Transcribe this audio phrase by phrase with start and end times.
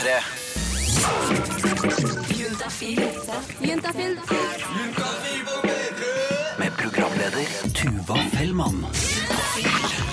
[0.00, 0.20] P3.
[6.58, 7.44] Med programleder
[7.74, 8.86] Tuva Fellmann.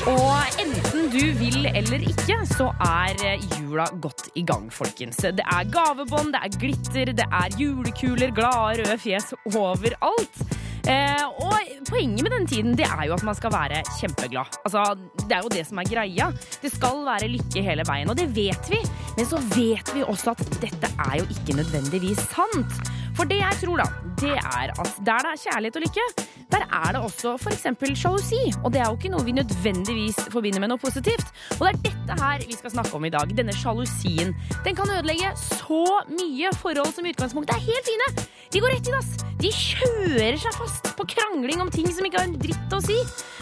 [0.07, 5.23] Og enten du vil eller ikke, så er jula godt i gang, folkens.
[5.23, 10.66] Det er gavebånd, det er glitter, det er julekuler, glade røde fjes overalt.
[10.87, 11.55] Eh, og
[11.89, 14.59] poenget med denne tiden det er jo at man skal være kjempeglad.
[14.63, 14.83] Altså,
[15.27, 16.29] det er jo det som er greia.
[16.63, 18.79] Det skal være lykke hele veien, og det vet vi.
[19.17, 22.79] Men så vet vi også at dette er jo ikke nødvendigvis sant.
[23.17, 26.05] For det jeg tror, da, det er at der det er kjærlighet og lykke,
[26.51, 27.65] der er det også f.eks.
[27.99, 28.41] sjalusi.
[28.63, 31.27] Og det er jo ikke noe vi nødvendigvis forbinder med noe positivt.
[31.59, 33.37] Og det er dette her vi skal snakke om i dag.
[33.37, 34.33] Denne sjalusien.
[34.65, 38.27] Den kan ødelegge så mye forhold som i utgangspunktet er helt fine.
[38.53, 39.09] De går rett i dass.
[39.37, 42.95] De kjører seg fast på krangling om ting som ikke har en dritt å si.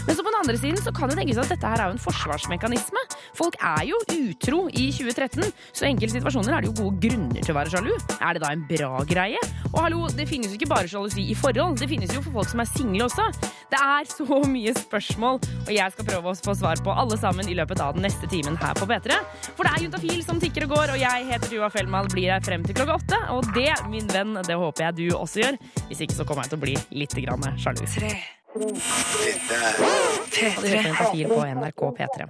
[0.05, 1.95] Men så på den andre siden så kan det tenkes at dette her er jo
[1.95, 3.03] en forsvarsmekanisme.
[3.37, 7.39] Folk er jo utro i 2013, så i enkelte situasjoner er det jo gode grunner
[7.39, 7.93] til å være sjalu.
[8.19, 9.41] Er det da en bra greie?
[9.71, 12.51] Og hallo, det finnes jo ikke bare sjalusi i forhold, det finnes jo for folk
[12.51, 13.25] som er single også.
[13.71, 17.49] Det er så mye spørsmål, og jeg skal prøve å få svar på alle sammen
[17.51, 19.19] i løpet av den neste timen her på P3.
[19.51, 22.45] For det er Juntafil som tikker og går, og jeg heter Tuva Fellmann, blir her
[22.45, 23.21] frem til klokka åtte.
[23.35, 25.61] Og det, min venn, det håper jeg du også gjør.
[25.89, 27.85] Hvis ikke så kommer jeg til å bli litt sjalu.
[31.55, 32.27] NRK P3.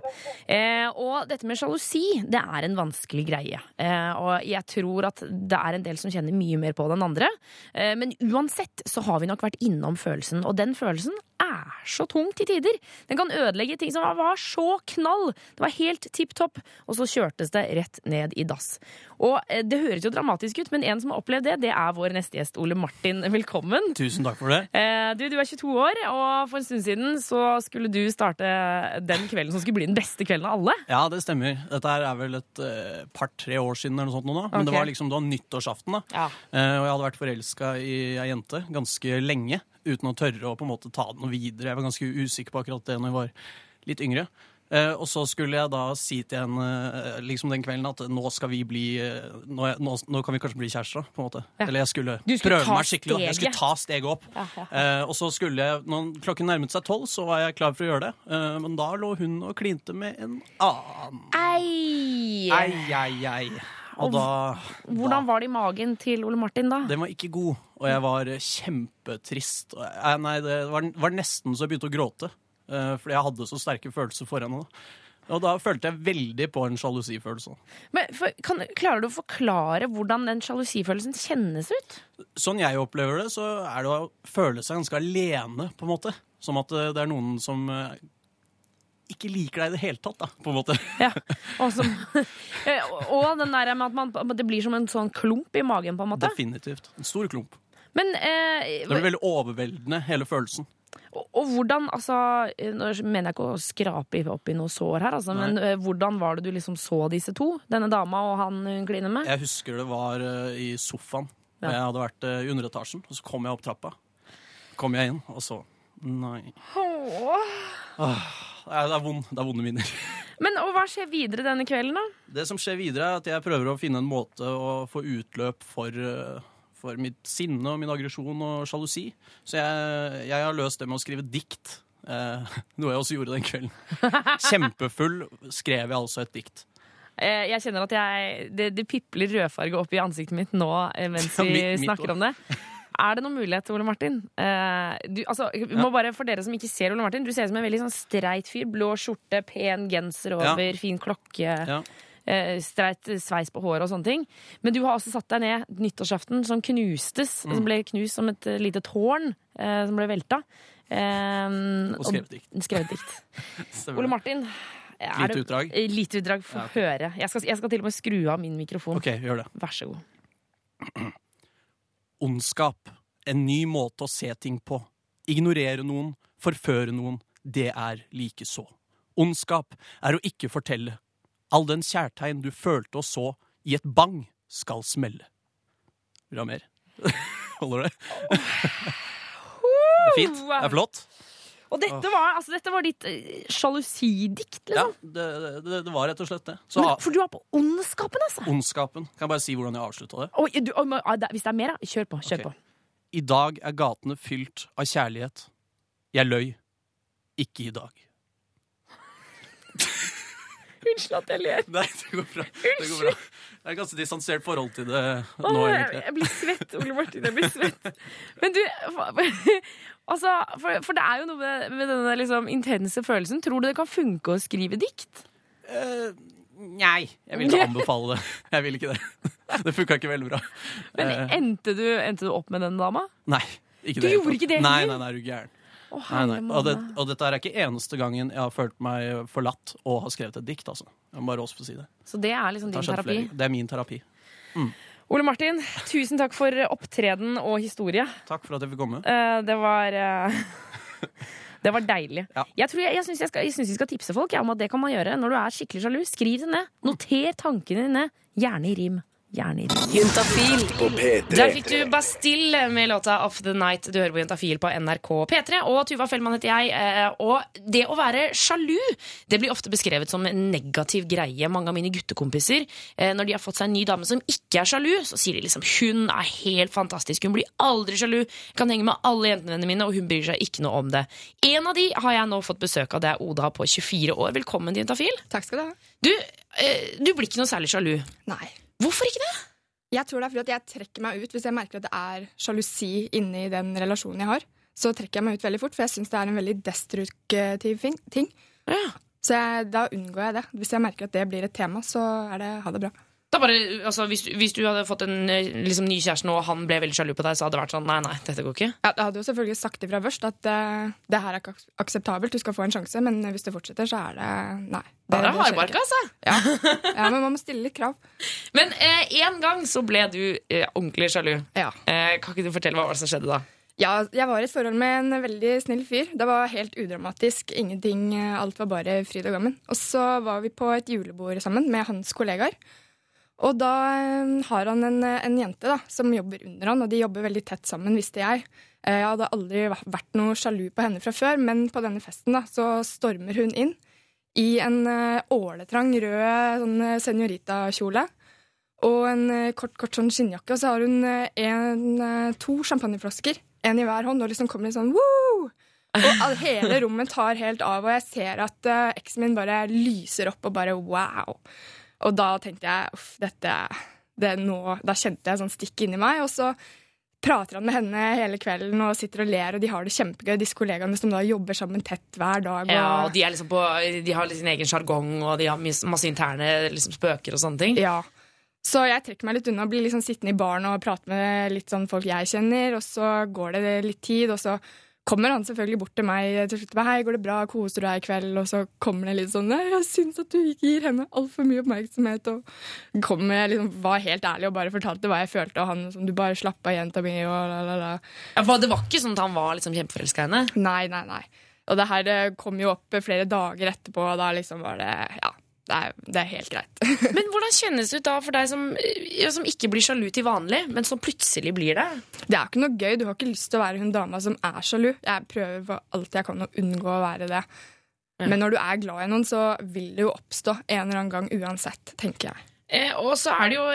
[0.50, 3.60] Eh, og dette med sjalusi, det er en vanskelig greie.
[3.78, 6.98] Eh, og jeg tror at det er en del som kjenner mye mer på det
[6.98, 7.30] enn andre.
[7.74, 12.06] Eh, men uansett så har vi nok vært innom følelsen, og den følelsen er så
[12.10, 12.78] tung til tider.
[13.10, 15.34] Den kan ødelegge ting som var så knall.
[15.56, 18.76] Det var helt tipp topp, og så kjørtes det rett ned i dass.
[19.24, 21.94] Og eh, det høres jo dramatisk ut, men en som har opplevd det, det er
[21.96, 23.24] vår neste gjest, Ole Martin.
[23.32, 23.94] Velkommen.
[23.98, 24.66] Tusen takk for det.
[24.76, 28.48] Eh, Du, du er 22 år, og for en stund siden så skulle du starte
[29.06, 30.76] den kvelden som skulle bli den beste kvelden av alle.
[30.90, 31.60] Ja, det stemmer.
[31.72, 34.48] Dette er vel et eh, par-tre år siden, eller noe sånt nå, da.
[34.50, 34.72] Men okay.
[34.72, 36.02] det var liksom det var nyttårsaften, da.
[36.16, 36.28] Ja.
[36.56, 40.66] Og jeg hadde vært forelska i ei jente ganske lenge, uten å tørre å på
[40.66, 41.72] en måte ta det noe videre.
[41.72, 43.34] Jeg var ganske usikker på akkurat det når jeg var
[43.92, 44.28] litt yngre.
[44.74, 46.64] Eh, og så skulle jeg da si til henne
[46.98, 50.42] eh, liksom den kvelden at nå skal vi bli eh, nå, nå, nå kan vi
[50.42, 51.44] kanskje bli kjærester, på en måte.
[51.60, 51.68] Ja.
[51.68, 53.14] Eller jeg skulle, skulle prøve meg skikkelig.
[53.14, 53.28] Da.
[53.28, 54.26] Jeg skulle ta steget opp.
[54.34, 54.66] Ja, ja.
[54.66, 57.86] Eh, og så skulle jeg, når klokken nærmet seg tolv, så var jeg klar for
[57.86, 58.14] å gjøre det.
[58.26, 61.24] Eh, men da lå hun og klinte med en annen.
[61.38, 62.50] Ei!
[62.50, 63.50] Ei, ei, ei.
[63.98, 64.26] Og Og da
[64.90, 66.82] Hvordan var det i magen til Ole Martin da?
[66.90, 69.76] Den var ikke god, og jeg var kjempetrist.
[69.80, 72.30] Jeg, nei, det var, var nesten så jeg begynte å gråte.
[72.70, 74.64] eh, fordi jeg hadde så sterke følelser for henne.
[74.66, 75.02] da.
[75.36, 77.56] Og da følte jeg veldig på en sjalusifølelse.
[77.98, 81.96] Men, for, kan, klarer du å forklare hvordan den sjalusifølelsen kjennes ut?
[82.38, 86.14] Sånn jeg opplever det, så er det å føle seg ganske alene, på en måte.
[86.46, 87.96] Som at eh, det er noen som eh,
[89.12, 90.78] ikke liker deg i det hele tatt, da, på en måte.
[91.06, 91.12] Ja.
[91.72, 91.92] Som,
[92.66, 92.82] Eh,
[93.14, 96.06] og den der med at man, det blir som en sånn klump i magen, på
[96.08, 96.32] en måte.
[96.32, 96.90] Definitivt.
[96.98, 97.54] En stor klump.
[97.94, 100.66] Men eh, Det blir veldig overveldende, hele følelsen.
[101.12, 102.16] Og, og hvordan, altså
[102.76, 106.18] Nå mener jeg ikke å skrape opp i noe sår her, altså, men eh, hvordan
[106.22, 107.54] var det du liksom så disse to?
[107.72, 109.30] Denne dama og han hun kliner med?
[109.30, 111.30] Jeg husker det var uh, i sofaen.
[111.62, 111.70] Ja.
[111.70, 113.94] Jeg hadde vært uh, i underetasjen, og så kom jeg opp trappa.
[114.80, 115.62] Kom jeg inn, og så
[116.06, 116.52] Nei.
[116.76, 118.52] Åh.
[118.66, 119.90] Det er, vond, det er vonde minner.
[120.44, 122.04] Men og hva skjer videre denne kvelden, da?
[122.40, 125.64] Det som skjer videre, er at jeg prøver å finne en måte å få utløp
[125.64, 126.42] for, eh,
[126.76, 129.08] for mitt sinne og min aggresjon og sjalusi.
[129.48, 131.78] Så jeg, jeg har løst det med å skrive dikt.
[132.10, 133.72] Eh, noe jeg også gjorde den kvelden.
[134.50, 135.22] Kjempefull
[135.54, 136.66] skrev jeg altså et dikt.
[137.16, 141.08] Eh, Jeg kjenner at jeg, det, det pipler rødfarge opp i ansiktet mitt nå eh,
[141.14, 142.34] mens Ja, vi mitt- mitt snakker om det.
[143.00, 144.22] Er det noen mulighet, Ole Martin?
[144.40, 147.52] Uh, du, altså, må bare, for dere som ikke ser Ole Martin, du ser ut
[147.54, 148.66] som en veldig sånn streit fyr.
[148.72, 151.82] Blå skjorte, pen genser over, fin klokke, Ja.
[152.26, 154.24] Uh, streit sveis på håret og sånne ting.
[154.66, 157.36] Men du har også satt deg ned nyttårsaften, som knustes.
[157.46, 157.52] Mm.
[157.54, 160.40] Som ble knust som et eh, lite tårn uh, som ble velta.
[160.90, 162.50] Uh, Og skrevet dikt.
[162.66, 163.14] skrevet dikt.
[163.94, 164.10] Ole.
[164.10, 164.42] Martin.
[164.98, 165.70] Lite utdrag?
[165.92, 166.42] Lite utdrag.
[166.50, 167.12] Få Ja, høre.
[167.20, 168.98] Jeg skal, jeg skal til og med skru av min mikrofon.
[168.98, 169.48] OK, gjør det.
[169.62, 171.14] Vær så god.
[172.26, 172.90] Ondskap.
[173.30, 174.80] En ny måte å se ting på.
[175.30, 177.20] Ignorere noen, forføre noen.
[177.44, 178.64] Det er likeså.
[179.22, 180.98] Ondskap er å ikke fortelle.
[181.54, 183.28] All den kjærtegn du følte og så,
[183.66, 185.30] i et bang skal smelle.
[186.30, 186.66] Vil du ha mer?
[187.60, 187.94] Holder det?
[188.34, 190.42] Det er fint.
[190.42, 191.06] Det er flott.
[191.74, 195.12] Og dette var, altså, dette var ditt eh, sjalusidikt, Ja, liksom.
[195.16, 195.26] det,
[195.66, 196.58] det, det var rett og slett det.
[196.72, 198.46] Så Men, for du er på ondskapen, altså.
[198.52, 200.30] ondskapen Kan jeg bare si hvordan jeg avslutta det?
[200.44, 202.22] Oi, du, oi, men, ah, det- hvis det er mer, da, kjør på.
[202.30, 202.48] Kjør Ok.
[202.52, 202.54] på.
[203.16, 205.48] I dag er gatene fylt av kjærlighet.
[206.14, 206.56] Jeg løy.
[207.38, 207.92] Ikke i dag.
[210.86, 211.64] Unnskyld at jeg ler.
[211.74, 212.46] Nei, det går bra.
[212.62, 213.14] Det går bra.
[213.66, 215.02] Det er ganske distansert forhold til det
[215.42, 216.02] nå, Åh, egentlig.
[216.06, 217.24] jeg blir svett, Ole Martin.
[217.26, 217.90] Jeg blir svett.
[218.44, 218.62] Men du
[220.12, 223.42] altså, for, for det er jo noe med, med denne liksom, intense følelsen.
[223.46, 225.26] Tror du det kan funke å skrive dikt?
[225.66, 226.12] Uh,
[226.78, 228.22] nei, jeg vil ikke anbefale det.
[228.54, 229.02] Jeg vil ikke det.
[229.66, 230.40] Det funka ikke veldig bra.
[230.98, 233.04] Men Eh, endte, du, endte du opp med den dama?
[233.30, 233.44] nei,
[233.86, 234.14] ikke Du det.
[234.16, 235.52] gjorde ikke det Nei, nei, nei, er du gæren.
[235.96, 236.40] Å, Nei, nei.
[236.52, 240.14] Og, det, og dette er ikke eneste gangen jeg har følt meg forlatt og har
[240.14, 240.68] skrevet et dikt.
[240.72, 240.88] altså.
[241.16, 241.86] Jeg må bare også få si det.
[242.08, 243.16] Så det er liksom Det, din terapi?
[243.16, 243.38] flere.
[243.40, 244.02] det er min terapi.
[245.14, 248.08] Ole Martin, tusen takk for opptreden og historie.
[248.28, 249.02] Takk for at jeg fikk komme.
[249.06, 250.40] Uh, det var uh,
[251.66, 252.28] Det var deilig.
[252.36, 252.44] Ja.
[252.62, 254.92] Jeg, tror jeg, jeg syns vi skal tipse folk ja, om at det kan man
[254.94, 256.00] gjøre når du er skikkelig sjalu.
[256.06, 256.72] Skriv det ned.
[256.86, 258.04] Noter tankene dine.
[258.38, 259.00] Gjerne i rim.
[259.36, 259.68] Gjerne i.
[259.92, 260.62] Juntafil.
[260.80, 261.36] På P3.
[261.36, 263.90] Der fikk du Bastille med låta Off The Night.
[263.92, 265.60] Du hører på Juntafil på NRK P3.
[265.68, 266.72] Og Tuva Fellmann heter jeg.
[266.72, 268.78] eh, Og det å være sjalu
[269.32, 271.50] det blir ofte beskrevet som en negativ greie.
[271.52, 272.66] Mange av mine guttekompiser,
[272.98, 275.36] eh, når de har fått seg en ny dame som ikke er sjalu, så sier
[275.36, 277.24] de liksom hun er helt fantastisk.
[277.28, 278.26] Hun blir aldri sjalu.
[278.56, 281.06] Kan henge med alle jentene mine, og hun bryr seg ikke noe om det.
[281.44, 283.02] En av de har jeg nå fått besøk av.
[283.02, 284.32] Det er Oda på 24 år.
[284.40, 285.18] Velkommen til Juntafil.
[285.30, 285.74] Takk skal du ha.
[286.02, 286.12] Du,
[286.58, 287.98] eh, du blir ikke noe særlig sjalu.
[288.32, 288.48] Nei.
[288.84, 289.36] Hvorfor ikke det?
[289.96, 291.94] Jeg tror det er fordi at jeg trekker meg ut hvis jeg merker at det
[291.96, 294.46] er sjalusi inni den relasjonen jeg har.
[294.76, 297.86] Så trekker jeg meg ut veldig fort, for jeg syns det er en veldig destruktiv
[298.12, 298.28] ting.
[298.68, 298.90] Ja.
[299.24, 300.44] Så jeg, da unngår jeg det.
[300.60, 302.02] Hvis jeg merker at det blir et tema, så
[302.34, 302.92] er det ha det bra.
[303.36, 306.46] Da bare, altså, hvis, hvis du hadde fått en eh, liksom, ny kjæreste nå, og
[306.48, 308.56] han ble veldig sjalu på deg, så hadde det vært sånn nei, nei, dette går
[308.56, 308.70] ikke.
[308.72, 312.40] Jeg hadde jo selvfølgelig sagt ifra først at uh, det her er ikke akseptabelt, du
[312.40, 314.30] skal få en sjanse, men hvis det fortsetter, så er det
[314.78, 314.86] nei.
[315.06, 316.00] Det, det er hardbarka, altså.
[316.26, 317.94] Ja, men man må stille litt krav.
[318.58, 321.36] Men eh, en gang så ble du eh, ordentlig sjalu.
[321.54, 321.68] Ja.
[321.86, 323.44] Eh, kan ikke du fortelle hva var det som skjedde da?
[323.76, 326.08] Ja, jeg var i et forhold med en veldig snill fyr.
[326.16, 327.52] Det var helt udramatisk.
[327.60, 329.58] Ingenting, eh, Alt var bare fryd og gammen.
[329.68, 332.56] Og så var vi på et julebord sammen med hans kollegaer.
[333.44, 337.02] Og da eh, har han en, en jente da, som jobber under han, og de
[337.02, 338.46] jobber veldig tett sammen, visste jeg.
[338.88, 342.38] Eh, Jeg hadde aldri vært noe sjalu på henne fra før, men på denne festen
[342.38, 343.74] da, så stormer hun inn
[344.40, 348.06] i en eh, åletrang rød sånn eh, senorita-kjole.
[348.88, 352.58] Og en eh, kort, kort sånn skinnjakke, og så har hun eh, en, eh, to
[352.68, 355.50] champagneflasker, en i hver hånd, og liksom kommer litt sånn woo!
[355.96, 360.28] Og hele rommet tar helt av, og jeg ser at eh, eksen min bare lyser
[360.32, 361.40] opp og bare wow.
[362.04, 363.54] Og da tenkte jeg uff, dette
[364.16, 366.54] det nå, Da kjente jeg sånn stikk inni meg, og så
[367.26, 370.36] prater han med henne hele kvelden og sitter og ler, og de har det kjempegøy,
[370.40, 372.68] disse kollegaene som da jobber sammen tett hver dag.
[372.68, 373.64] Og, Ja, og De, er liksom på,
[374.06, 377.82] de har sin egen sjargong, og de har masse interne liksom, spøker og sånne ting.
[377.82, 377.98] Ja.
[378.66, 381.70] Så jeg trekker meg litt unna, blir liksom sittende i baren og prate med litt
[381.70, 384.56] sånn folk jeg kjenner, og så går det litt tid, og så
[385.06, 386.74] kommer han selvfølgelig bort til meg til slutt.
[386.88, 387.38] Hei, går det bra?
[387.50, 388.32] Koser du deg i kveld?
[388.42, 391.62] Og så kommer det litt sånn jeg syns at du ikke gir henne altfor mye
[391.62, 392.32] oppmerksomhet.
[392.34, 395.86] Og kom med, liksom, var helt ærlig og bare fortalte hva jeg følte, og han
[395.94, 397.94] som du bare slapp av, jenta mi, og la, la, la.
[398.38, 400.46] Ja, det var ikke sånn at han var liksom kjempeforelska i henne?
[400.58, 401.24] Nei, nei, nei.
[401.70, 404.92] Og det her kom jo opp flere dager etterpå, og da liksom var det
[405.22, 405.35] Ja,
[405.66, 406.82] det er, det er helt greit.
[407.18, 408.66] Men hvordan kjennes det ut da for deg som,
[409.34, 411.86] som ikke blir sjalu til vanlig, men som plutselig blir det?
[412.28, 412.98] Det er ikke noe gøy.
[413.02, 414.92] Du har ikke lyst til å være hun dama som er sjalu.
[414.94, 417.42] Jeg prøver for alt jeg kan å unngå å være det.
[418.22, 418.30] Ja.
[418.32, 421.14] Men når du er glad i noen, så vil det jo oppstå en eller annen
[421.16, 422.46] gang uansett, tenker jeg.
[422.76, 423.66] Eh, og så er det jo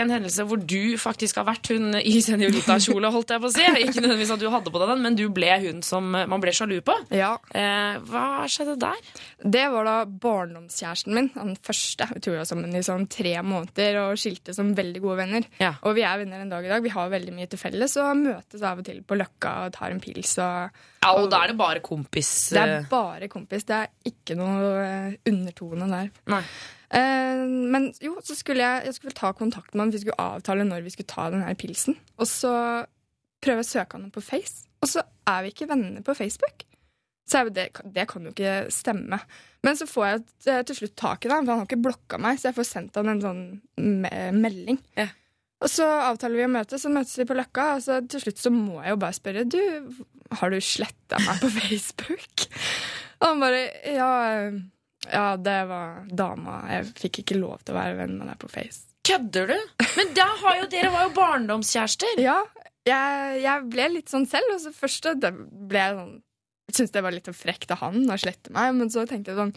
[0.00, 3.64] en hendelse hvor du faktisk har vært hun i seniorita-kjole, holdt jeg på å si.
[3.84, 6.54] Ikke nødvendigvis at du hadde på deg den, men du ble hun som man ble
[6.56, 6.96] sjalu på.
[7.14, 8.98] Ja, Eh, hva skjedde der?
[9.40, 12.08] Det var da barndomskjæresten min, den første.
[12.16, 15.46] Vi var sammen i sånn tre måneder og skilte som veldig gode venner.
[15.62, 15.74] Ja.
[15.86, 16.84] Og vi er venner en dag i dag.
[16.84, 19.94] Vi har veldig mye til felles og møtes av og til på Løkka og tar
[19.94, 20.36] en pils.
[20.42, 20.70] og
[21.02, 22.32] Ja, og da er det bare kompis.
[22.54, 23.66] Det er eh, bare kompis.
[23.68, 26.10] Det er ikke noe eh, undertone der.
[26.32, 26.42] Nei.
[26.94, 29.94] Eh, men jo, så skulle jeg, jeg skulle ta kontakt med han.
[29.94, 31.98] Vi skulle avtale når vi skulle ta den her pilsen.
[32.20, 32.52] Og så
[33.44, 34.64] prøve å søke han på Face.
[34.84, 36.66] Og så er vi ikke venner på Facebook.
[37.26, 39.18] Så jeg, det, det kan jo ikke stemme.
[39.66, 42.20] Men så får jeg eh, til slutt tak i det, for han har ikke blokka
[42.22, 42.38] meg.
[42.38, 43.46] Så jeg får sendt han en sånn
[43.82, 44.78] me melding.
[44.98, 45.08] Ja.
[45.64, 47.66] Og så avtaler vi å møtes, så møtes vi på Løkka.
[47.78, 49.60] Og så til slutt så må jeg jo bare spørre Du,
[50.38, 52.46] har du sletta meg på Facebook?
[53.16, 53.62] Og han bare
[53.96, 54.10] Ja,
[55.12, 56.60] ja det var dama.
[56.72, 58.84] Jeg fikk ikke lov til å være venn med deg på Face.
[59.06, 59.56] Kødder du?
[59.96, 62.18] Men jo dere var jo barndomskjærester.
[62.22, 62.40] Ja,
[62.86, 64.56] jeg, jeg ble litt sånn selv.
[64.56, 66.16] Og så først ble jeg sånn
[66.66, 69.52] Syntes det var litt frekt av han å slette meg, men så tenkte jeg sånn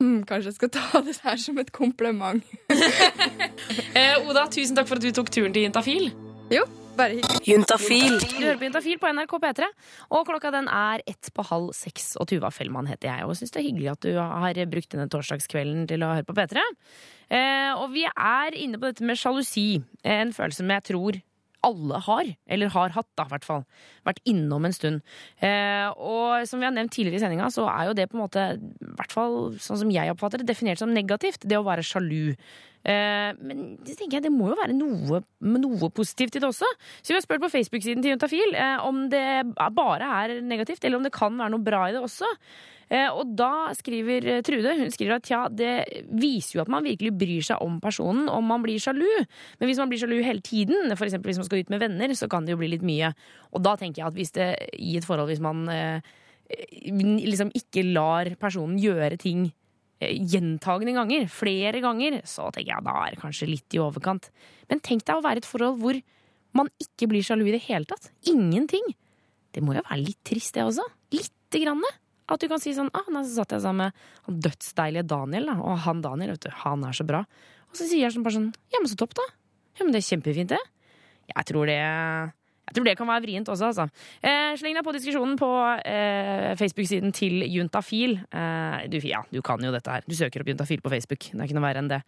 [0.00, 2.40] hm, Kanskje jeg skal ta det her som et kompliment.
[3.96, 6.10] Eh, Oda, tusen takk for at du tok turen til Intafil
[6.52, 7.42] Jo, Bare hyggelig.
[7.44, 8.16] Juntafil.
[8.22, 9.68] Du hører på Juntafil på NRK P3,
[10.16, 12.14] og klokka den er ett på halv seks.
[12.20, 15.08] Og Tuva Fellmann heter jeg, og syns det er hyggelig at du har brukt denne
[15.12, 16.64] torsdagskvelden til å høre på P3.
[17.36, 21.20] Eh, og vi er inne på dette med sjalusi, en følelse som jeg tror
[21.66, 23.64] alle har, eller har hatt, da, i hvert fall.
[24.06, 25.02] Vært innom en stund.
[25.42, 28.22] Eh, og som vi har nevnt tidligere i sendinga, så er jo det på en
[28.22, 31.46] måte, i hvert fall sånn som jeg oppfatter det, definert som negativt.
[31.48, 32.36] Det å være sjalu.
[32.86, 36.68] Eh, men det tenker jeg det må jo være noe, noe positivt i det også.
[37.00, 39.26] Så vi har spurt på Facebook-siden til Juntafil eh, om det
[39.74, 42.30] bare er negativt, eller om det kan være noe bra i det også.
[42.86, 45.72] Eh, og da skriver Trude hun skriver at ja, det
[46.14, 49.08] viser jo at man virkelig bryr seg om personen om man blir sjalu.
[49.58, 51.18] Men hvis man blir sjalu hele tiden, f.eks.
[51.26, 53.10] hvis man skal ut med venner, så kan det jo bli litt mye.
[53.50, 55.66] Og da tenker jeg at hvis det i et forhold hvis man
[56.46, 59.48] liksom ikke lar personen gjøre ting
[60.00, 64.28] gjentagende ganger, flere ganger, så tenker jeg da er det kanskje litt i overkant.
[64.70, 66.00] Men tenk deg å være i et forhold hvor
[66.56, 68.10] man ikke blir sjalu i det hele tatt.
[68.28, 68.84] Ingenting.
[69.52, 70.84] Det må jo være litt trist, det også.
[71.14, 71.84] Lite grann.
[72.26, 75.52] At du kan si sånn ah, Nei, så satt jeg sammen med han dødsdeilige Daniel,
[75.52, 75.58] da.
[75.62, 77.22] Og han Daniel, vet du, han er så bra.
[77.70, 79.26] Og så sier jeg sånn bare sånn Ja, men så topp, da.
[79.78, 80.60] Ja, men det er kjempefint, det.
[81.30, 81.78] Jeg tror det
[82.76, 83.86] tror det kan være vrient også, altså.
[84.20, 85.48] Eh, sleng deg på diskusjonen på
[85.80, 88.18] eh, Facebook-siden til Juntafil.
[88.30, 90.06] Eh, du, ja, du kan jo dette her.
[90.06, 91.30] Du søker opp Juntafil på Facebook.
[91.32, 92.02] Det er ikke noe verre enn det.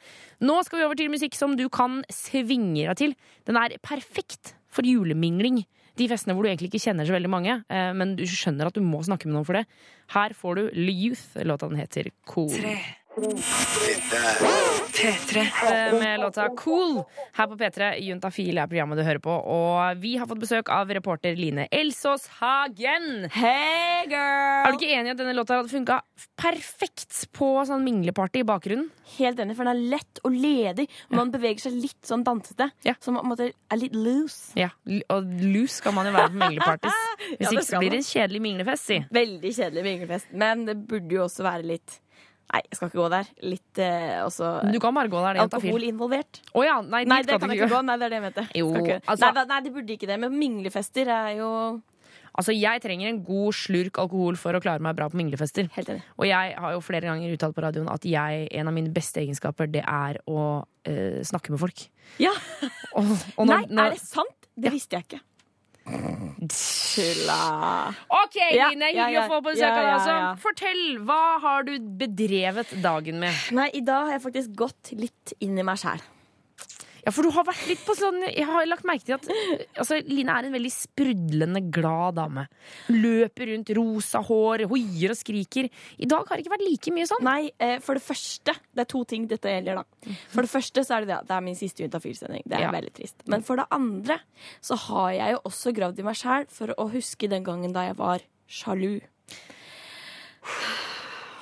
[0.44, 3.18] Nå skal vi over til musikk som du kan svinge deg til.
[3.48, 5.64] Den er perfekt for julemingling.
[5.98, 8.76] De festene hvor du egentlig ikke kjenner så veldig mange, eh, men du skjønner at
[8.76, 9.66] du må snakke med noen for det.
[10.14, 11.34] Her får du Youth.
[11.42, 12.52] Låta den heter Cool.
[12.54, 12.78] Tre
[14.92, 15.98] P3.
[16.00, 17.94] Med låta Cool her på P3.
[18.04, 19.32] Juntafil er programmet du hører på.
[19.32, 23.26] Og vi har fått besøk av reporter Line Elsås Hagen.
[23.32, 26.00] Hey girl Er du ikke enig i at denne låta hadde funka
[26.38, 28.90] perfekt på sånn mingleparty i bakgrunnen?
[29.16, 30.86] Helt enig, for den er lett og ledig.
[31.10, 32.68] Man beveger seg litt sånn dansete.
[32.86, 32.94] Ja.
[33.02, 34.52] Så man måte, er litt loose.
[34.58, 34.70] Ja,
[35.08, 36.92] Og loose skal man jo være på mingleparty
[37.38, 39.00] Hvis ja, ikke så blir det en kjedelig minglefest, si.
[39.16, 40.30] Veldig kjedelig minglefest.
[40.44, 41.98] Men det burde jo også være litt
[42.48, 43.26] Nei, jeg skal ikke gå der.
[43.44, 45.36] Litt eh, også Du kan bare gå der.
[45.36, 46.40] er alkohol involvert.
[46.56, 47.82] Å ja, nei, Nei, det kan jeg ikke gå.
[47.84, 48.44] Nei, det er det jeg mente.
[48.56, 50.18] Jo, Skal ikke- altså- nei, nei, det burde ikke det.
[50.20, 51.52] Men minglefester er jo
[52.38, 55.68] Altså, jeg trenger en god slurk alkohol for å klare meg bra på minglefester.
[55.74, 56.02] Helt enig.
[56.18, 59.18] Og jeg har jo flere ganger uttalt på radioen at jeg, en av mine beste
[59.18, 61.88] egenskaper, det er å eh, snakke med folk.
[62.22, 62.30] Ja.
[62.94, 64.48] Og, og Nei, når, når, er det sant?
[64.58, 65.20] Det visste jeg ikke.
[66.48, 67.94] Tulla.
[68.08, 69.24] OK, Ja, Line, ja, hyggelig ja.
[69.24, 69.90] å få besøk av deg.
[69.94, 70.16] Altså.
[70.44, 73.34] Fortell, hva har du bedrevet dagen med?
[73.56, 76.02] Nei, i dag har jeg faktisk gått litt inn i meg sjæl.
[77.08, 79.24] Ja, for du har vært litt på sånn Jeg har lagt merke til at
[79.80, 82.44] altså, Line er en veldig sprudlende glad dame.
[82.92, 85.70] Løper rundt, rosa hår, hoier og skriker.
[85.96, 87.24] I dag har det ikke vært like mye sånn.
[87.24, 90.16] Nei, eh, for det første Det er to ting dette gjelder, da.
[90.34, 92.44] For det første så er det det at det er min siste Juntafil-sending.
[92.44, 92.72] Det er Ja.
[92.76, 93.16] veldig trist.
[93.26, 94.20] Men for det andre
[94.60, 97.86] så har jeg jo også gravd i meg sjæl for å huske den gangen da
[97.88, 99.00] jeg var sjalu.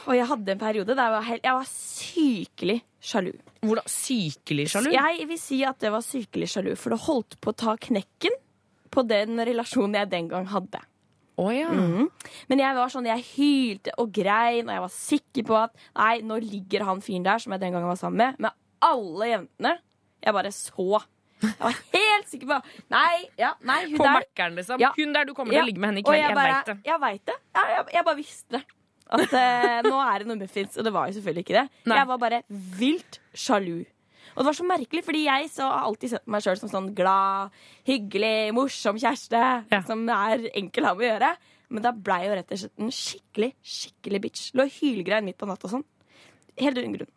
[0.07, 3.33] Og jeg hadde en periode der jeg var, helt, jeg var sykelig sjalu.
[3.67, 4.91] Hvordan sykelig sjalu?
[4.95, 8.37] Jeg vil si at det var sykelig sjalu, for det holdt på å ta knekken
[8.95, 10.83] på den relasjonen jeg den gang hadde.
[11.37, 11.69] Oh, ja.
[11.69, 12.07] Mhm.
[12.49, 16.15] Men jeg var sånn, jeg hylte og grein, og jeg var sikker på at nei,
[16.25, 19.75] nå ligger han fyren der som jeg den gangen var sammen med, med alle jentene
[20.25, 21.03] jeg bare så.
[21.43, 22.57] Jeg var helt sikker på
[22.89, 24.81] Nei, ja, nei, hun På der Mækkern, liksom.
[24.81, 24.89] Ja.
[24.97, 26.23] Hun der du kommer til å ligge med henne i kveld.
[26.23, 26.77] Jeg, vet det.
[26.89, 27.37] Jeg vet det.
[27.59, 28.63] Jeg, jeg bare visste det.
[29.07, 30.79] At eh, nå er det noe muffins.
[30.79, 31.67] Og det var jo selvfølgelig ikke det.
[31.87, 31.99] Nei.
[32.01, 32.41] Jeg var bare
[32.79, 33.85] vilt sjalu.
[34.37, 36.89] Og det var så merkelig, fordi jeg så har alltid sett meg sjøl som sånn
[36.97, 37.55] glad,
[37.89, 39.43] hyggelig, morsom kjæreste.
[39.73, 39.81] Ja.
[39.89, 41.31] Som er enkel av å gjøre.
[41.73, 44.49] Men da blei jo rett og slett en skikkelig, skikkelig bitch.
[44.59, 45.87] Lå hylgrein midt på natta og sånn.
[46.61, 47.13] Helt uten grunn.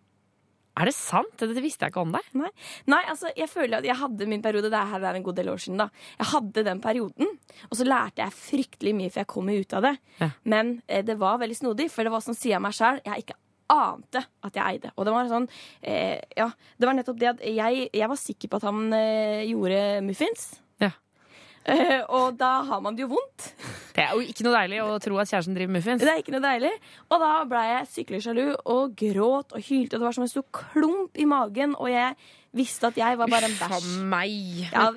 [0.80, 1.34] Er det sant?
[1.42, 2.28] Dette visste jeg ikke om deg.
[2.40, 2.50] Nei.
[2.92, 5.52] Nei, altså, jeg føler at jeg hadde min periode Det her er en god del
[5.52, 7.34] år siden da Jeg hadde den perioden
[7.68, 10.30] Og så lærte jeg fryktelig mye For jeg kom jo ut av det Ja.
[10.56, 13.26] Men eh, det var veldig snodig For det var sånn siden av meg selv Jeg
[13.26, 13.38] ikke
[13.70, 15.50] ante at jeg eide Og det var sånn
[15.84, 16.48] eh, Ja,
[16.80, 20.48] det var nettopp det at jeg, jeg var sikker på at han eh, gjorde muffins
[21.66, 23.50] Eh, Og da har man det jo vondt
[23.94, 26.02] Det er jo ikke noe deilig å tro at kjæresten driver muffins.
[26.02, 26.72] Det er ikke noe deilig.
[27.12, 29.96] Og da ble jeg skikkelig sjalu og gråt og hylte.
[29.96, 32.16] Og det var som en stor klump i magen, og jeg
[32.56, 33.76] visste at jeg var bare en bæsj.
[33.76, 34.32] Uff meg.
[34.72, 34.88] Ja,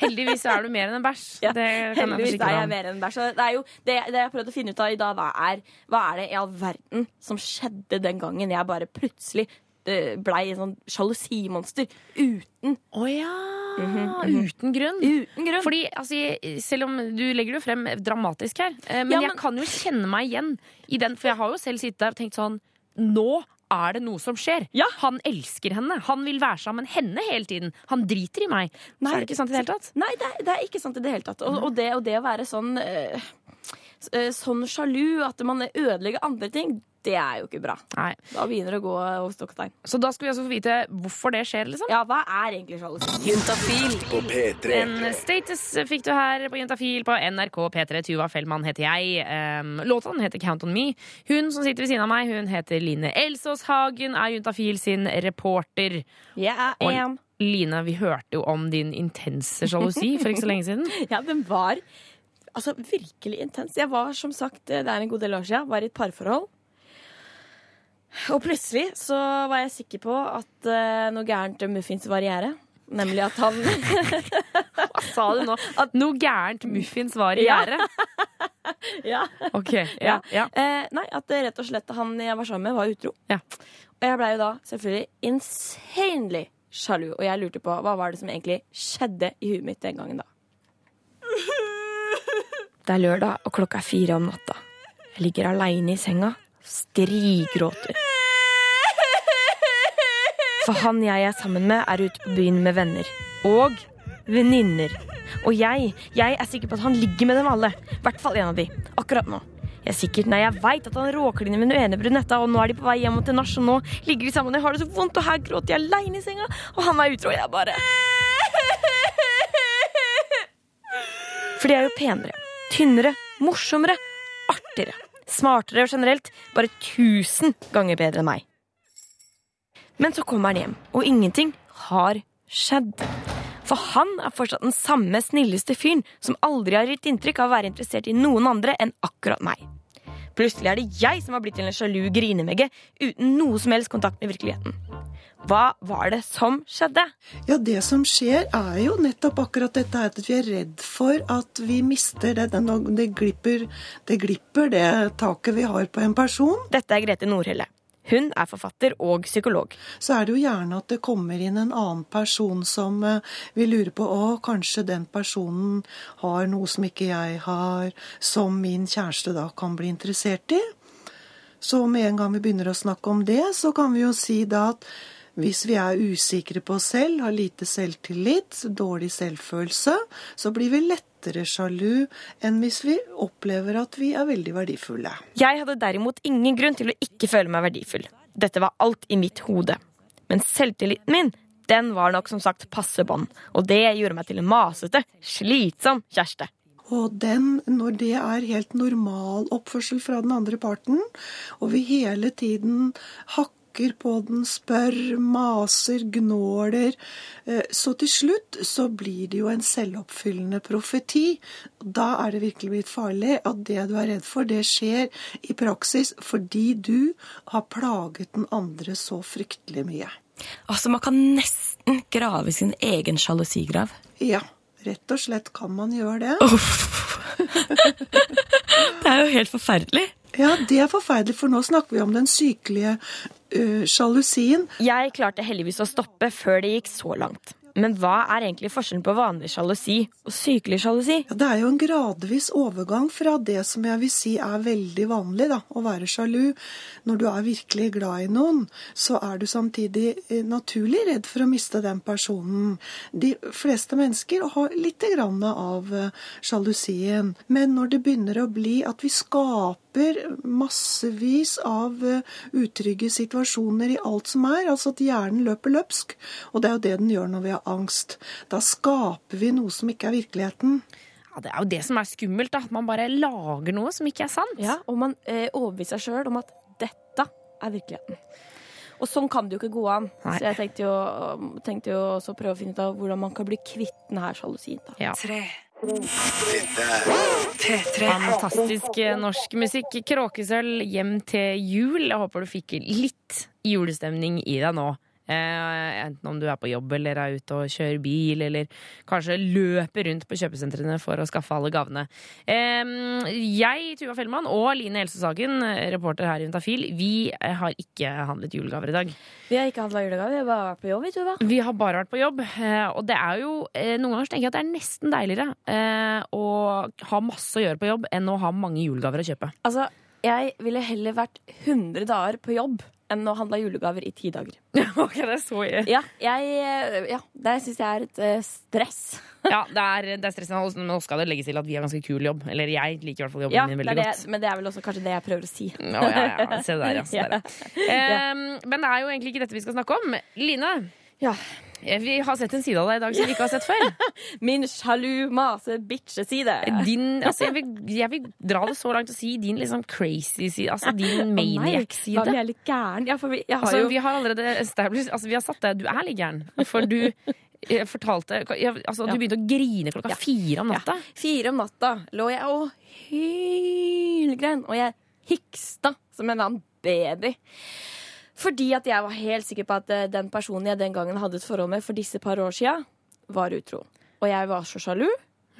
[0.00, 1.24] Heldigvis er du mer enn en bæsj.
[1.44, 3.18] Ja, det kan jeg heldigvis forsikre er jeg mer enn en bæsj.
[3.40, 5.60] Det, jo, det, det jeg har prøvd å finne ut av i dag, hva er
[5.92, 9.48] hva er det i all verden som skjedde den gangen jeg bare plutselig
[9.84, 11.86] blei en sånn sjalusimonster
[12.16, 13.34] uten, Å ja!
[13.74, 14.04] Mhm,
[14.46, 15.00] Uten grunn.
[15.02, 15.62] uten grunn.
[15.64, 19.56] Fordi, altså, Selv om du legger det frem dramatisk her, eh, men, Ja, jeg kan
[19.58, 20.52] jo kjenne meg igjen
[20.88, 21.16] i den.
[21.16, 22.60] For jeg har jo selv sittet der og tenkt sånn
[22.96, 23.42] Nå
[23.74, 24.68] er det noe som skjer.
[24.72, 24.84] Ja.
[25.02, 25.98] Han elsker henne.
[26.06, 27.72] Han vil være sammen henne hele tiden.
[27.90, 28.70] Han driter i meg.
[28.70, 29.12] så Nei.
[29.16, 29.90] er det ikke sant i det hele tatt.
[29.98, 31.42] Nei, det er, det er ikke sant i det hele tatt.
[31.42, 33.18] Og, og, det, og det å være sånn øh,
[34.30, 36.74] Sånn sjalu at man ødelegger andre ting,
[37.04, 37.74] det er jo ikke bra.
[37.98, 38.10] Nei.
[38.32, 39.72] Da begynner det å gå over stokk og stein.
[39.84, 41.90] Så da skal vi også få vite hvorfor det skjer, liksom.
[41.92, 43.18] Ja, hva er egentlig sjalusi?
[43.28, 44.72] Juntafil på P3.
[44.80, 48.02] En status fikk du her på Juntafil på NRK P3.
[48.08, 49.26] Tuva Fellmann heter jeg.
[49.28, 50.94] Um, låten heter Count On Me.
[51.28, 55.04] Hun som sitter ved siden av meg, hun heter Line Elsås Hagen, er Juntafil sin
[55.28, 56.00] reporter.
[56.40, 57.18] Jeg er Og- en.
[57.42, 60.84] Line, vi hørte jo om din intense sjalusi for ikke så lenge siden.
[61.10, 61.80] Ja, den var
[62.54, 63.74] altså virkelig intens.
[63.76, 66.46] Jeg var som sagt, det er en god del år siden, var i et parforhold.
[68.34, 69.16] Og plutselig så
[69.50, 72.52] var jeg sikker på at uh, noe gærent muffins var i gjære.
[72.94, 73.56] Nemlig at han
[74.76, 75.56] Hva sa du nå?
[75.80, 77.80] At noe gærent muffins var i gjerdet?
[79.04, 79.22] Ja.
[79.52, 80.44] Ok, ja, ja.
[80.56, 83.12] Eh, nei, at rett og slett han jeg var sammen med, var utro.
[83.28, 83.38] Ja.
[83.96, 86.42] Og jeg blei jo da selvfølgelig insanely
[86.74, 87.10] sjalu.
[87.14, 90.20] Og jeg lurte på hva var det som egentlig skjedde i huet mitt den gangen
[90.22, 90.26] da.
[92.84, 94.56] Det er lørdag, og klokka er fire om natta.
[95.14, 97.94] Jeg ligger aleine i senga, strigråter.
[100.64, 103.08] For han jeg er sammen med, er ute på byen med venner.
[103.44, 103.76] Og
[104.24, 104.92] venninner.
[105.44, 107.74] Og jeg, jeg er sikker på at han ligger med dem alle.
[107.92, 108.64] I hvert fall en av de.
[109.00, 109.42] Akkurat nå.
[109.84, 112.62] Jeg er sikkert, nei, jeg vet at han råkliner med den ene brunetta, og nå
[112.62, 113.74] er de på vei hjem til nach, og nå
[114.06, 114.56] ligger de sammen.
[114.56, 117.12] Jeg har det så vondt, og her gråter jeg aleine i senga, og han er
[117.12, 117.76] utro, og jeg bare
[121.60, 122.32] For de er jo penere,
[122.72, 123.12] tynnere,
[123.44, 123.96] morsommere,
[124.52, 124.96] artigere,
[125.30, 128.44] smartere og generelt bare tusen ganger bedre enn meg.
[130.02, 131.52] Men så kommer han hjem, og ingenting
[131.88, 132.18] har
[132.50, 133.04] skjedd.
[133.64, 137.54] For han er fortsatt den samme snilleste fyren som aldri har gitt inntrykk av å
[137.54, 139.62] være interessert i noen andre enn akkurat meg.
[140.34, 142.66] Plutselig er det jeg som har blitt til en sjalu grinemegge
[143.00, 144.74] uten noe som helst kontakt med virkeligheten.
[145.44, 147.02] Hva var det som skjedde?
[147.44, 151.60] Ja, det som skjer er jo nettopp akkurat dette at vi er redd for at
[151.60, 153.66] vi mister det, det, glipper,
[154.08, 154.88] det glipper det
[155.20, 156.56] taket vi har på en person.
[156.72, 157.68] Dette er Grete Nordhelle.
[158.08, 159.76] Hun er forfatter og psykolog.
[160.00, 163.04] Så er det jo gjerne at det kommer inn en annen person som
[163.52, 165.82] vi lurer på å, kanskje den personen
[166.24, 170.62] har noe som ikke jeg har, som min kjæreste da kan bli interessert i.
[171.60, 174.42] Så med en gang vi begynner å snakke om det, så kan vi jo si
[174.48, 174.84] da at
[175.40, 179.94] hvis vi er usikre på oss selv, har lite selvtillit, dårlig selvfølelse,
[180.38, 182.04] så blir vi lettere sjalu
[182.44, 185.14] enn hvis vi opplever at vi er veldig verdifulle.
[185.40, 188.06] Jeg hadde derimot ingen grunn til å ikke føle meg verdifull.
[188.34, 189.78] Dette var alt i mitt hode.
[190.30, 191.32] Men selvtilliten min,
[191.70, 193.26] den var nok som sagt passe bånd.
[193.54, 196.50] Og det gjorde meg til en masete, slitsom kjæreste.
[196.92, 201.00] Og den, når det er helt normal oppførsel fra den andre parten,
[201.58, 202.92] og vi hele tiden
[203.34, 203.63] hakker
[204.00, 206.94] på den, spør, maser, gnåler,
[207.44, 211.40] eh, så til slutt så blir det jo en selvoppfyllende profeti.
[211.78, 215.10] Da er det virkelig blitt farlig at det du er redd for, det skjer
[215.42, 217.14] i praksis fordi du
[217.52, 220.10] har plaget den andre så fryktelig mye.
[220.66, 223.92] Altså, man kan nesten grave sin egen sjalusigrav.
[224.22, 224.40] Ja,
[224.86, 226.36] rett og slett kan man gjøre det.
[229.04, 230.04] Det er jo helt forferdelig.
[230.38, 232.96] Ja, det er forferdelig, for nå snakker vi om den sykelige
[233.90, 234.68] sjalusien.
[234.82, 237.54] Jeg klarte heldigvis å stoppe før det gikk så langt.
[237.74, 241.16] Men hva er egentlig forskjellen på vanlig sjalusi og sykelig sjalusi?
[241.26, 245.06] Ja, det er jo en gradvis overgang fra det som jeg vil si er veldig
[245.10, 246.52] vanlig, da, å være sjalu.
[247.10, 248.62] Når du er virkelig glad i noen,
[248.94, 252.76] så er du samtidig eh, naturlig redd for å miste den personen.
[253.10, 257.34] De fleste mennesker har litt grann av eh, sjalusien.
[257.50, 259.82] Men når det begynner å bli at vi skaper
[260.44, 266.16] massevis av eh, utrygge situasjoner i alt som er, altså at hjernen løper løpsk,
[266.52, 268.18] og det er jo det den gjør når vi har angst,
[268.52, 270.80] da skaper vi noe som ikke er virkeligheten.
[271.34, 272.62] Ja, det er jo det som er skummelt, da.
[272.62, 274.58] At man bare lager noe som ikke er sant.
[274.62, 278.20] Ja, og man eh, overbeviser seg sjøl om at dette er virkeligheten.
[279.02, 280.06] Og sånn kan det jo ikke gå an.
[280.22, 280.36] Nei.
[280.38, 280.92] Så jeg tenkte jo,
[281.66, 284.38] tenkte jo også prøve å finne ut av hvordan man kan bli kvitt denne her
[284.38, 284.82] sjalusien.
[285.02, 285.16] Ja.
[285.18, 285.42] Tre.
[285.84, 287.08] Dette er
[287.60, 288.08] P3.
[288.08, 289.98] Fantastisk eh, norsk musikk.
[290.08, 292.06] Kråkesølv hjem til jul.
[292.08, 294.94] Jeg håper du fikk litt julestemning i deg nå.
[295.24, 298.68] Eh, enten om du er på jobb eller er ute og kjører bil, eller
[299.08, 302.06] kanskje løper rundt på kjøpesentrene for å skaffe alle gavene.
[302.44, 305.62] Jeg, Tuva Fellmann og Line Elsesagen,
[305.94, 309.12] reporter her i Juntafil, vi har ikke handlet julegaver i dag.
[309.48, 311.04] Vi har ikke handla julegaver, vi har bare vært på jobb.
[311.06, 311.36] vi, Tuva.
[311.54, 314.46] Vi har bare vært på jobb, eh, og det er jo eh, noen ganger tenker
[314.46, 315.50] jeg at det er nesten deiligere
[316.34, 316.46] å
[317.10, 319.50] ha masse å gjøre på jobb enn å ha mange julegaver å kjøpe.
[319.66, 319.86] Altså,
[320.24, 324.56] jeg ville heller vært 100 dager på jobb enn å handle julegaver i ti dager.
[325.04, 329.00] ok, det er så Ja, jeg, eh, ja det syns jeg er et eh, stress.
[329.44, 330.70] Ja, det er, det er stressende.
[330.80, 332.46] Men nå skal det legges til at vi har ganske kul jobb.
[332.48, 334.22] Eller jeg liker i hvert fall jobben Ja, min veldig det, godt.
[334.32, 335.66] men det er vel også kanskje det jeg prøver å si.
[335.76, 337.02] Å, ja, ja, se der, ja.
[337.10, 338.16] Se der, ja.
[338.30, 340.16] Em, men det er jo egentlig ikke dette vi skal snakke om.
[340.40, 340.72] Line,
[341.20, 341.36] Ja.
[341.84, 343.66] Eh, vi har sett en side av deg i dag som vi ikke har sett
[343.68, 343.84] før.
[344.48, 346.56] Min sjalu mase-bitche-side.
[347.24, 350.70] Altså, jeg, jeg vil dra det så langt og si din liksom crazy side.
[350.74, 352.24] Altså din maniac-side.
[352.30, 353.06] jeg er litt gæren?
[353.08, 355.60] Ja, for vi, jeg har Altså, jo vi har allerede established Altså, vi har satt
[355.64, 356.42] deg Du er litt gæren.
[356.68, 360.18] For du eh, fortalte jeg, Altså, du begynte å grine klokka Ja.
[360.20, 360.98] fire om natta.
[361.18, 362.70] Fire om natta lå jeg og
[363.08, 364.94] hylgrein, og jeg
[365.30, 367.34] hiksta som en annen baby.
[368.34, 371.38] Fordi at jeg var helt sikker på at eh, den personen jeg den gangen hadde
[371.38, 372.76] et forhold med for disse par år sia,
[373.28, 373.84] var utro.
[374.20, 375.06] Og jeg var så sjalu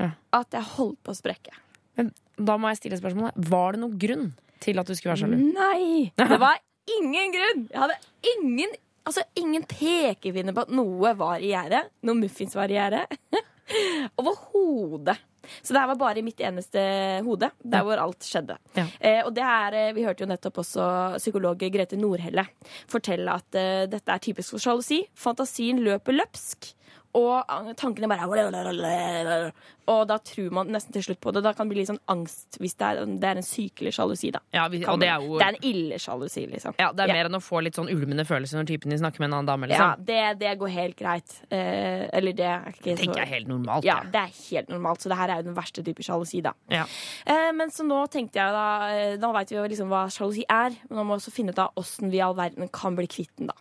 [0.01, 0.11] Ja.
[0.35, 1.53] at jeg holdt på å sprekke.
[1.97, 4.25] Men da må jeg stille spørsmålet Var det noen grunn
[4.65, 5.37] til at du skulle være sjalu?
[5.55, 6.11] Nei!
[6.19, 6.59] Det var
[6.99, 7.63] ingen grunn!
[7.71, 7.99] Jeg hadde
[8.35, 8.75] ingen,
[9.07, 11.85] altså ingen pekepinne på at noe var i gjære.
[12.03, 13.05] Noe muffins var i gjære.
[14.21, 15.17] Overhodet.
[15.63, 16.81] Så det her var bare i mitt eneste
[17.25, 18.57] hode, der hvor alt skjedde.
[18.77, 18.87] Ja.
[19.01, 20.87] Eh, og det er, eh, Vi hørte jo nettopp også
[21.19, 22.47] psykolog Grete Nordhelle
[22.89, 25.03] fortelle at eh, dette er typisk for sjalusi.
[25.15, 26.73] Fantasien løper løpsk.
[27.15, 28.27] Og eh, tankene bare
[29.93, 31.43] Og da tror man nesten til slutt på det.
[31.45, 34.31] Da kan det bli litt sånn angst hvis det er, det er en sykelig sjalusi.
[34.33, 36.75] da Ja, vi, og det er jo det er en ille sjalusi, liksom.
[36.81, 37.17] ja, det er Ja.
[37.19, 39.51] mer enn å få litt sånn ulmende følelser når typen din snakker med en annen
[39.51, 39.69] dame.
[39.69, 40.07] Ja, Liksom.
[40.09, 41.37] det, det går helt greit.
[41.51, 43.85] Eh, eller det er ikke Det tenker jeg er helt normalt.
[43.85, 45.05] Ja, det er helt normalt.
[45.05, 46.55] Så det her er jo den verste type sjalusi, da.
[46.73, 46.87] Ja.
[47.27, 50.45] Eh, men så nå tenkte jeg da eh, Nå veit vi jo liksom hva sjalusi
[50.49, 52.97] er, men nå må vi også finne ut av åssen vi i all verden kan
[52.97, 53.55] bli kvitt den, da.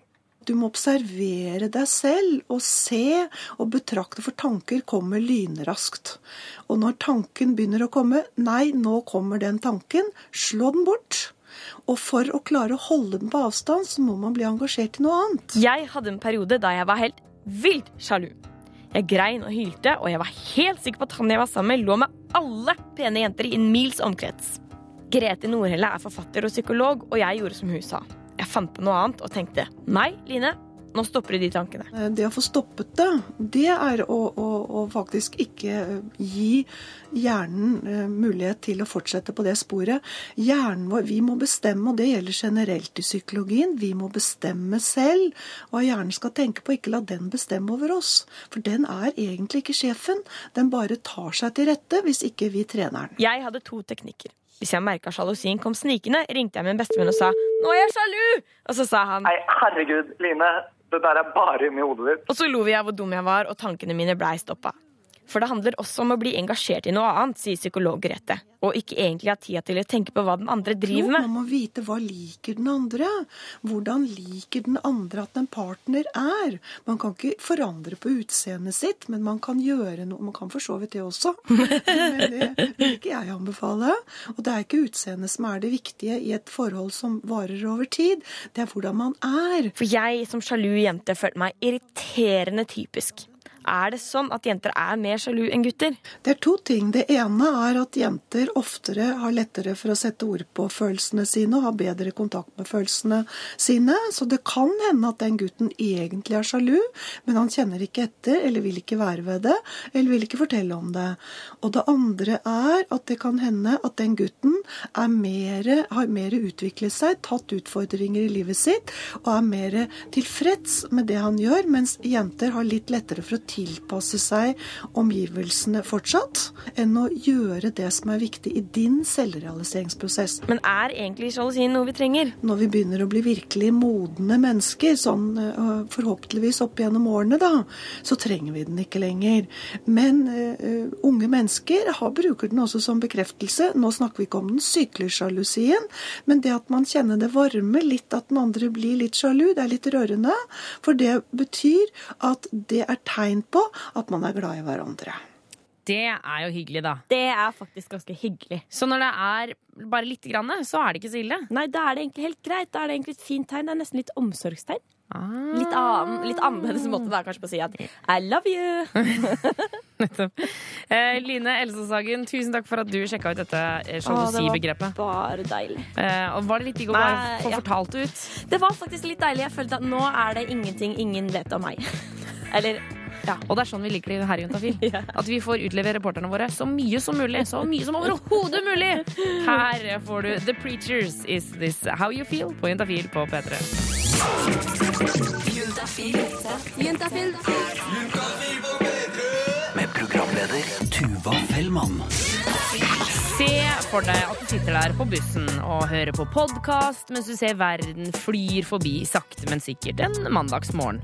[0.43, 3.23] Du må observere deg selv og se
[3.57, 6.17] og betrakte, for tanker kommer lynraskt.
[6.67, 11.29] Og når tanken begynner å komme, nei, nå kommer den tanken, slå den bort.
[11.87, 15.05] Og for å klare å holde den på avstand, så må man bli engasjert i
[15.05, 15.55] noe annet.
[15.63, 18.31] Jeg hadde en periode da jeg var helt vilt sjalu.
[18.93, 21.73] Jeg grein og hylte, og jeg var helt sikker på at han jeg var sammen
[21.73, 24.57] med, lå med alle pene jenter i en mils omkrets.
[25.13, 28.03] Grete Nordhelle er forfatter og psykolog, og jeg gjorde som hun sa.
[28.43, 30.51] Jeg fant på noe annet og tenkte nei, Line,
[30.93, 31.85] nå stopper du de tankene.
[31.95, 33.07] Eh, Det å få stoppet det,
[33.55, 36.65] det er å, å, å faktisk ikke eh, gi
[37.23, 40.03] hjernen eh, mulighet til å fortsette på det sporet.
[40.35, 45.33] Hjernen vår, Vi må bestemme, og det gjelder generelt i psykologien, vi må bestemme selv
[45.71, 46.75] hva hjernen skal tenke på.
[46.75, 48.25] Ikke la den bestemme over oss.
[48.51, 50.21] For den er egentlig ikke sjefen.
[50.53, 53.23] Den bare tar seg til rette hvis ikke vi trener den.
[53.23, 54.35] Jeg hadde to teknikker.
[54.59, 57.91] Hvis jeg merka sjalusien kom snikende, ringte jeg min bestevenn og sa 'Nå er jeg
[57.97, 60.51] sjalu!' Og så sa han Nei, herregud, Line.
[60.93, 62.29] Det der er bare inni hodet ditt.
[62.29, 64.71] Og så lo vi av hvor dum jeg var, og tankene mine blei stoppa.
[65.33, 68.37] For det handler også om å bli engasjert i noe annet, sier psykolog Grete.
[68.63, 71.33] Og ikke egentlig ha tida til å tenke på hva den andre Jo, driver man
[71.33, 73.09] må vite hva liker den andre.
[73.65, 76.59] Hvordan liker den andre at en partner er.
[76.87, 80.21] Man kan ikke forandre på utseendet sitt, men man kan gjøre noe.
[80.29, 81.33] Man kan for så vidt det også.
[81.49, 83.97] Men det vil ikke jeg anbefale.
[84.35, 87.89] Og det er ikke utseendet som er det viktige i et forhold som varer over
[87.89, 88.23] tid.
[88.53, 89.73] Det er hvordan man er.
[89.75, 93.27] For jeg som sjalu jente følte meg irriterende typisk.
[93.69, 95.95] Er det sånn at jenter er mer sjalu enn gutter?
[96.23, 96.91] Det er to ting.
[96.95, 101.59] Det ene er at jenter oftere har lettere for å sette ord på følelsene sine
[101.59, 103.23] og har bedre kontakt med følelsene
[103.57, 103.95] sine.
[104.11, 106.79] Så det kan hende at den gutten egentlig er sjalu,
[107.27, 109.55] men han kjenner ikke etter eller vil ikke være ved det,
[109.93, 111.09] eller vil ikke fortelle om det.
[111.63, 114.59] Og det andre er at det kan hende at den gutten
[114.91, 118.91] er mer, har mer utviklet seg, tatt utfordringer i livet sitt
[119.23, 119.77] og er mer
[120.13, 124.59] tilfreds med det han gjør, mens jenter har litt lettere for å tilpasse seg
[124.99, 130.41] omgivelsene fortsatt, enn å gjøre det som er viktig i din selvrealiseringsprosess.
[130.49, 132.33] Men er egentlig sjalusien noe vi trenger?
[132.41, 135.29] Når vi begynner å bli virkelig modne mennesker, sånn
[135.93, 137.63] forhåpentligvis opp gjennom årene, da,
[138.05, 139.47] så trenger vi den ikke lenger.
[139.85, 143.71] Men uh, unge mennesker har, bruker den også som bekreftelse.
[143.79, 145.89] Nå snakker vi ikke om den sykelsjalusien,
[146.29, 149.63] men det at man kjenner det varme litt, at den andre blir litt sjalu, det
[149.63, 150.35] er litt rørende.
[150.85, 151.91] For det betyr
[152.25, 153.63] at det er tegn på
[153.99, 155.15] at man er glad i hverandre.
[155.83, 156.93] Det er jo hyggelig, da.
[157.11, 158.61] Det er faktisk ganske hyggelig.
[158.71, 159.53] Så når det er
[159.91, 161.41] bare lite grann, så er det ikke så ille.
[161.51, 162.71] Nei, da er det egentlig helt greit.
[162.71, 163.67] Da er det egentlig et fint tegn.
[163.67, 164.83] Det er nesten litt omsorgstegn.
[165.13, 165.27] Ah.
[165.59, 167.75] Litt, annen, litt annerledes måte da, kanskje på å si at
[168.09, 168.87] I love you.
[170.01, 170.41] Nettopp.
[170.87, 173.61] Eh, Line Elsåsagen, tusen takk for at du sjekka ut dette
[174.07, 174.95] sjalusibegrepet.
[174.95, 175.83] Det var Bare deilig.
[175.99, 177.59] Eh, og var det litt digg å bare få ja.
[177.61, 178.25] fortalt det ut?
[178.55, 179.45] Det var faktisk litt deilig.
[179.45, 181.83] Jeg følte at nå er det ingenting ingen vet om meg.
[182.57, 182.81] Eller
[183.27, 183.37] Ja.
[183.47, 184.77] Og det er sånn vi liker det her i Juntafil.
[185.19, 187.45] At vi får utlevere reporterne våre så mye som mulig.
[187.49, 188.91] Så mye som overhodet mulig!
[189.47, 193.61] Her får du The Preachers Is This How You Feel på Juntafil på P3.
[199.75, 202.03] Med programleder Tuva Fellmann.
[203.33, 203.47] Se
[203.89, 207.55] for deg at du sitter der på bussen og hører på podkast mens du ser
[207.57, 210.99] verden flyr forbi sakte, men sikkert en mandagsmorgen.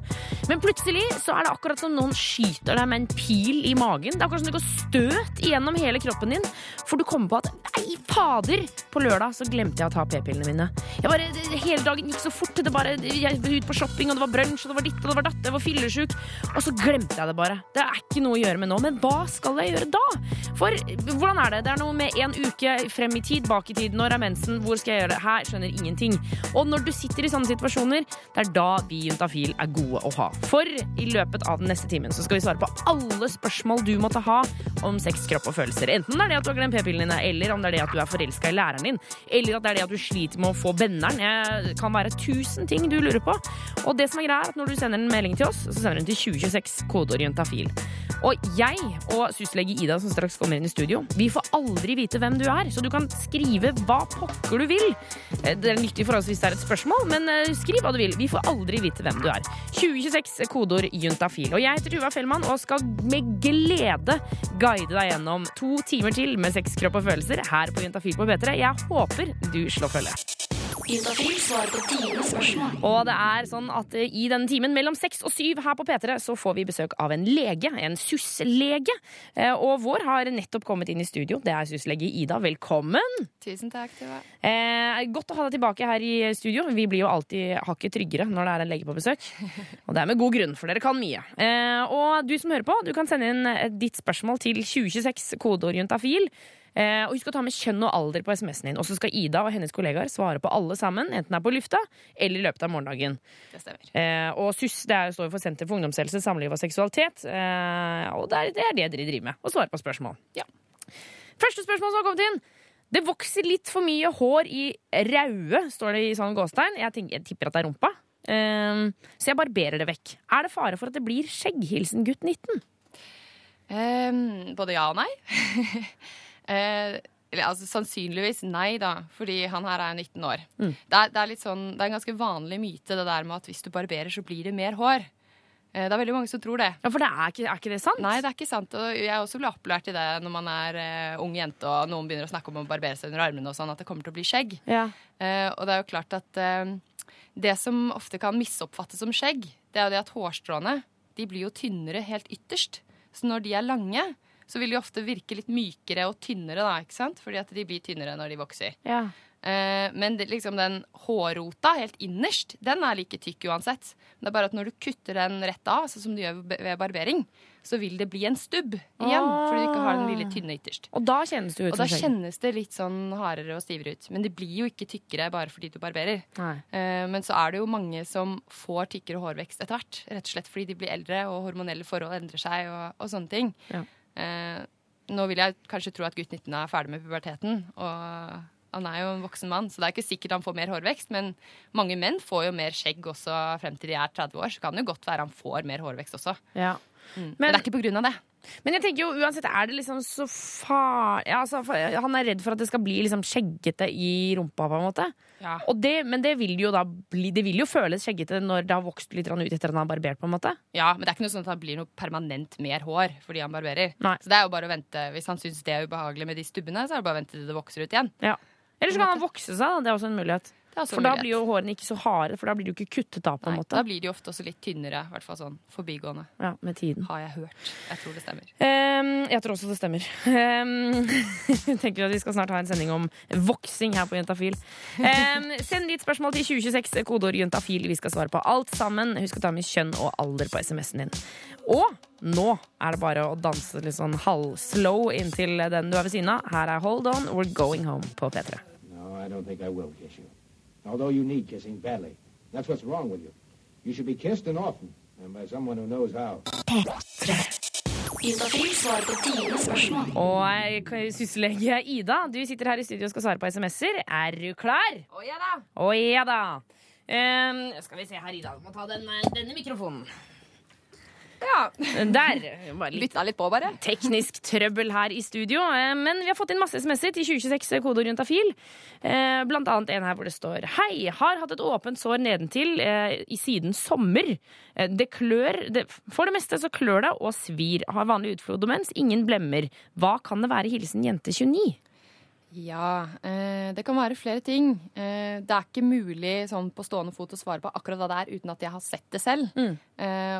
[0.50, 4.14] Men plutselig så er det akkurat som noen skyter deg med en pil i magen.
[4.14, 6.46] Det er akkurat som det går støt igjennom hele kroppen din,
[6.86, 8.66] for du kommer på at nei, fader!
[8.94, 10.70] På lørdag så glemte jeg å ta p-pillene mine.
[11.00, 12.54] Jeg bare, hele dagen gikk så fort.
[12.58, 15.02] Det bare, jeg var ute på shopping, og det var brunsj, og det var ditt,
[15.02, 16.16] og det var datt, jeg var fillesjuk.
[16.54, 17.60] Og så glemte jeg det bare.
[17.74, 18.80] Det er ikke noe å gjøre med nå.
[18.86, 20.06] Men hva skal jeg gjøre da?
[20.60, 21.62] For hvordan er det?
[21.68, 23.96] Det er noe med en uke frem i tid, bak i tid.
[23.98, 24.60] Når er mensen?
[24.64, 25.20] Hvor skal jeg gjøre det?
[25.24, 26.18] Her skjønner ingenting.
[26.54, 30.12] Og når du sitter i sånne situasjoner, det er da vi Juntafil er gode å
[30.18, 30.30] ha.
[30.50, 33.94] For i løpet av den neste timen så skal vi svare på alle spørsmål du
[34.02, 34.42] måtte ha
[34.88, 35.92] om sex, kropp og følelser.
[35.94, 37.84] Enten det er det at du har glemt p-pillene din, eller om det er det
[37.86, 39.00] at du er forelska i læreren din,
[39.40, 41.22] eller at det er det at du sliter med å få benderen.
[41.70, 43.36] Det kan være tusen ting du lurer på.
[43.86, 45.78] Og det som er greia er at når du sender en melding til oss, så
[45.78, 47.70] sender du den til 2026, kodeord juntafil.
[48.26, 48.76] Og jeg
[49.16, 52.48] og syslege Ida, som straks kommer inn i studio, vi får aldri vite hvem du
[52.50, 54.88] er, så du kan skrive hva pokker du vil.
[55.44, 57.92] Eh, Det er nyttig for oss hvis det er et spørsmål, men eh, skriv hva
[57.94, 58.16] du vil.
[58.18, 59.46] Vi får aldri vite hvem du er.
[59.78, 61.54] 2026, kodeord juntafil.
[61.54, 64.18] Og jeg heter Tuva Fellmann og skal med glede
[64.58, 68.26] guide deg gjennom to timer til med sex, kropp og følelser her på Juntafil på
[68.26, 68.58] P3.
[68.58, 70.59] Jeg håper du slår følge.
[72.86, 75.86] Og det er sånn at eh, i denne timen mellom seks og syv her på
[75.88, 78.96] P3 så får vi besøk av en lege, en SUS-lege.
[79.36, 81.40] Eh, Og vår har nettopp kommet inn i studio.
[81.44, 82.40] Det er SUS-lege Ida.
[82.44, 83.18] Velkommen!
[83.44, 84.20] Tusen takk, Tuva.
[84.46, 86.68] Eh, godt å ha deg tilbake her i studio.
[86.76, 89.26] Vi blir jo alltid hakket tryggere når det er en lege på besøk.
[89.88, 91.24] Og det er med god grunn, for dere kan mye.
[91.40, 95.36] Eh, og du som hører på, du kan sende inn eh, ditt spørsmål til 2026,
[95.42, 96.30] kodeord juntafil.
[96.80, 98.80] Eh, og husk å ta med kjønn og alder på SMS-en din.
[98.80, 101.52] Og så skal Ida og hennes kollegaer svare på alle sammen, enten det er på
[101.52, 101.82] lufta
[102.16, 103.18] eller i løpet av morgendagen.
[103.52, 103.90] Det stemmer.
[103.92, 107.26] Eh, og SUS det er, står for Senter for ungdomshelse, samliv og seksualitet.
[107.28, 109.42] Eh, og det er, det er det dere driver med.
[109.44, 110.16] Å svare på spørsmål.
[110.40, 110.48] Ja.
[111.40, 112.40] Første spørsmål som har kommet inn.
[112.90, 114.64] Det vokser litt for mye hår i
[115.12, 116.80] raude, står det i sånn gåstein.
[116.80, 117.92] Jeg, tenker, jeg tipper at det er rumpa.
[118.30, 120.16] Um, så jeg barberer det vekk.
[120.36, 122.64] Er det fare for at det blir skjegghilsen gutt 19?
[123.70, 124.24] Um,
[124.58, 125.10] både ja og nei.
[126.50, 126.98] eh,
[127.38, 130.44] altså, sannsynligvis nei, da, fordi han her er 19 år.
[130.58, 130.74] Mm.
[130.74, 133.40] Det, er, det, er litt sånn, det er en ganske vanlig myte det der med
[133.40, 135.06] at hvis du barberer, så blir det mer hår.
[135.70, 136.72] Eh, det er veldig mange som tror det.
[136.82, 138.02] Ja, For det er, ikke, er ikke det sant?
[138.02, 138.74] Nei, det er ikke sant.
[138.74, 142.10] Og jeg også ble opplært i det når man er uh, ung jente og noen
[142.10, 144.14] begynner å snakke om å barbere seg under armene og sånn, at det kommer til
[144.14, 144.58] å bli skjegg.
[144.70, 144.88] Ja.
[145.22, 146.74] Eh, og det er jo klart at eh,
[147.40, 150.80] det som ofte kan misoppfattes som skjegg, det er jo det at hårstråene
[151.20, 152.82] de blir jo tynnere helt ytterst.
[153.14, 154.06] Så når de er lange,
[154.50, 157.22] så vil de ofte virke litt mykere og tynnere, da, ikke sant?
[157.24, 158.78] Fordi at de blir tynnere når de vokser.
[158.88, 159.04] Ja.
[159.40, 163.94] Eh, men det, liksom den hårrota helt innerst, den er like tykk uansett.
[164.20, 166.74] Det er bare at når du kutter den rett av, sånn som du gjør ved
[166.82, 167.22] barbering,
[167.64, 169.24] så vil det bli en stubb igjen.
[169.24, 169.46] Ah.
[169.48, 170.90] Fordi du ikke har den lille tynne ytterst.
[170.96, 174.10] Og da kjennes det ut Og da kjennes det litt sånn hardere og stivere ut.
[174.16, 176.24] Men det blir jo ikke tykkere bare fordi du barberer.
[176.40, 180.02] Eh, Men så er det jo mange som får tykkere hårvekst etter hvert.
[180.10, 183.32] Rett og slett fordi de blir eldre og hormonelle forhold endrer seg og, og sånne
[183.32, 183.54] ting.
[183.70, 183.84] Ja.
[184.16, 184.62] Eh,
[185.10, 187.64] nå vil jeg kanskje tro at gutt 19 er ferdig med puberteten.
[187.78, 188.40] Og
[188.76, 191.10] han er jo en voksen mann, så det er ikke sikkert han får mer hårvekst.
[191.16, 191.32] Men
[191.78, 194.54] mange menn får jo mer skjegg også frem til de er 30 år.
[194.54, 196.36] Så kan det jo godt være han får mer hårvekst også.
[196.58, 196.76] Ja.
[197.16, 197.24] Mm.
[197.24, 198.16] Men, Men- det er ikke på grunn av det.
[198.64, 201.24] Men jeg tenker jo uansett, er det liksom så far...
[201.28, 204.78] Ja, altså, han er redd for at det skal bli liksom skjeggete i rumpa, på
[204.80, 205.08] en måte.
[205.68, 208.76] Og det, men det vil jo da bli Det vil jo føles skjeggete når det
[208.76, 210.54] har vokst litt ut etter at han har barbert, på en måte.
[210.76, 213.44] Ja, Men det er ikke noe sånn at det blir noe permanent mer hår fordi
[213.44, 213.94] han barberer.
[214.04, 214.16] Nei.
[214.24, 215.06] Så det er jo bare å vente.
[215.16, 217.36] Hvis han syns det er ubehagelig med de stubbene, så er det bare å vente
[217.38, 218.12] til det vokser ut igjen.
[218.24, 218.38] Ja.
[218.80, 219.80] Eller så kan han vokse seg, da.
[219.84, 220.54] Det er også en mulighet.
[220.80, 223.00] Er For da blir jo hårene ikke så harde, for da blir de jo ikke
[223.00, 223.76] kuttet av, på en Nei, måte.
[223.76, 226.26] Da blir de ofte også litt tynnere, i hvert fall sånn forbigående.
[226.42, 227.06] Ja, med tiden.
[227.10, 227.72] Har jeg hørt.
[227.90, 228.54] Jeg tror det stemmer.
[228.60, 230.10] Um, jeg tror også det stemmer.
[230.60, 231.06] Um,
[231.82, 233.06] tenker at Vi skal snart ha en sending om
[233.48, 234.56] voksing her på Jentafil.
[234.98, 237.88] Um, send ditt spørsmål til 2026, kodeord jentafil.
[237.90, 239.16] Vi skal svare på alt sammen.
[239.20, 241.14] Husk å ta med kjønn og alder på SMS-en din.
[241.70, 241.86] Og
[242.26, 242.48] nå
[242.82, 246.48] er det bare å danse litt sånn halvslow inntil den du er ved siden av.
[246.52, 248.60] Her er Hold On, We're Going Home på P3.
[248.92, 250.28] No, I don't think I will kiss you.
[250.86, 252.16] Although you need kissing badly.
[252.54, 253.34] That's what's wrong with you.
[253.84, 256.42] You should be kissed and often, and by someone who knows how.
[260.16, 264.02] Og eh, syslege Ida, du sitter her i studio og skal svare på SMS-er.
[264.08, 264.98] Er du klar?
[265.16, 265.54] Å ja da!
[265.80, 266.42] Å ja da.
[267.10, 268.58] Um, skal vi se her, Ida.
[268.58, 270.04] Du må ta den, eh, denne mikrofonen.
[271.40, 271.60] Ja.
[272.12, 272.42] Der.
[272.92, 273.72] Bytta litt på, bare.
[273.84, 275.62] teknisk trøbbel her i studio.
[275.74, 278.54] eh, Men vi har fått inn masse SMS-er til 2026 kodeorientafil.
[279.02, 282.80] Eh, Blant annet en her hvor det står Hei, har hatt et åpent sår nedentil
[282.84, 284.36] eh, i siden sommer.
[284.76, 287.84] Det klør det, For det meste så klør det og svir.
[287.90, 289.70] Har vanlig utflod mens ingen blemmer.
[290.00, 290.70] Hva kan det være?
[290.72, 291.78] Hilsen jente 29.
[292.56, 294.72] Ja, eh, det kan være flere ting.
[294.96, 298.18] Eh, det er ikke mulig sånn på stående fot å svare på akkurat hva det
[298.24, 299.52] er uten at jeg har sett det selv.
[299.60, 299.78] Mm.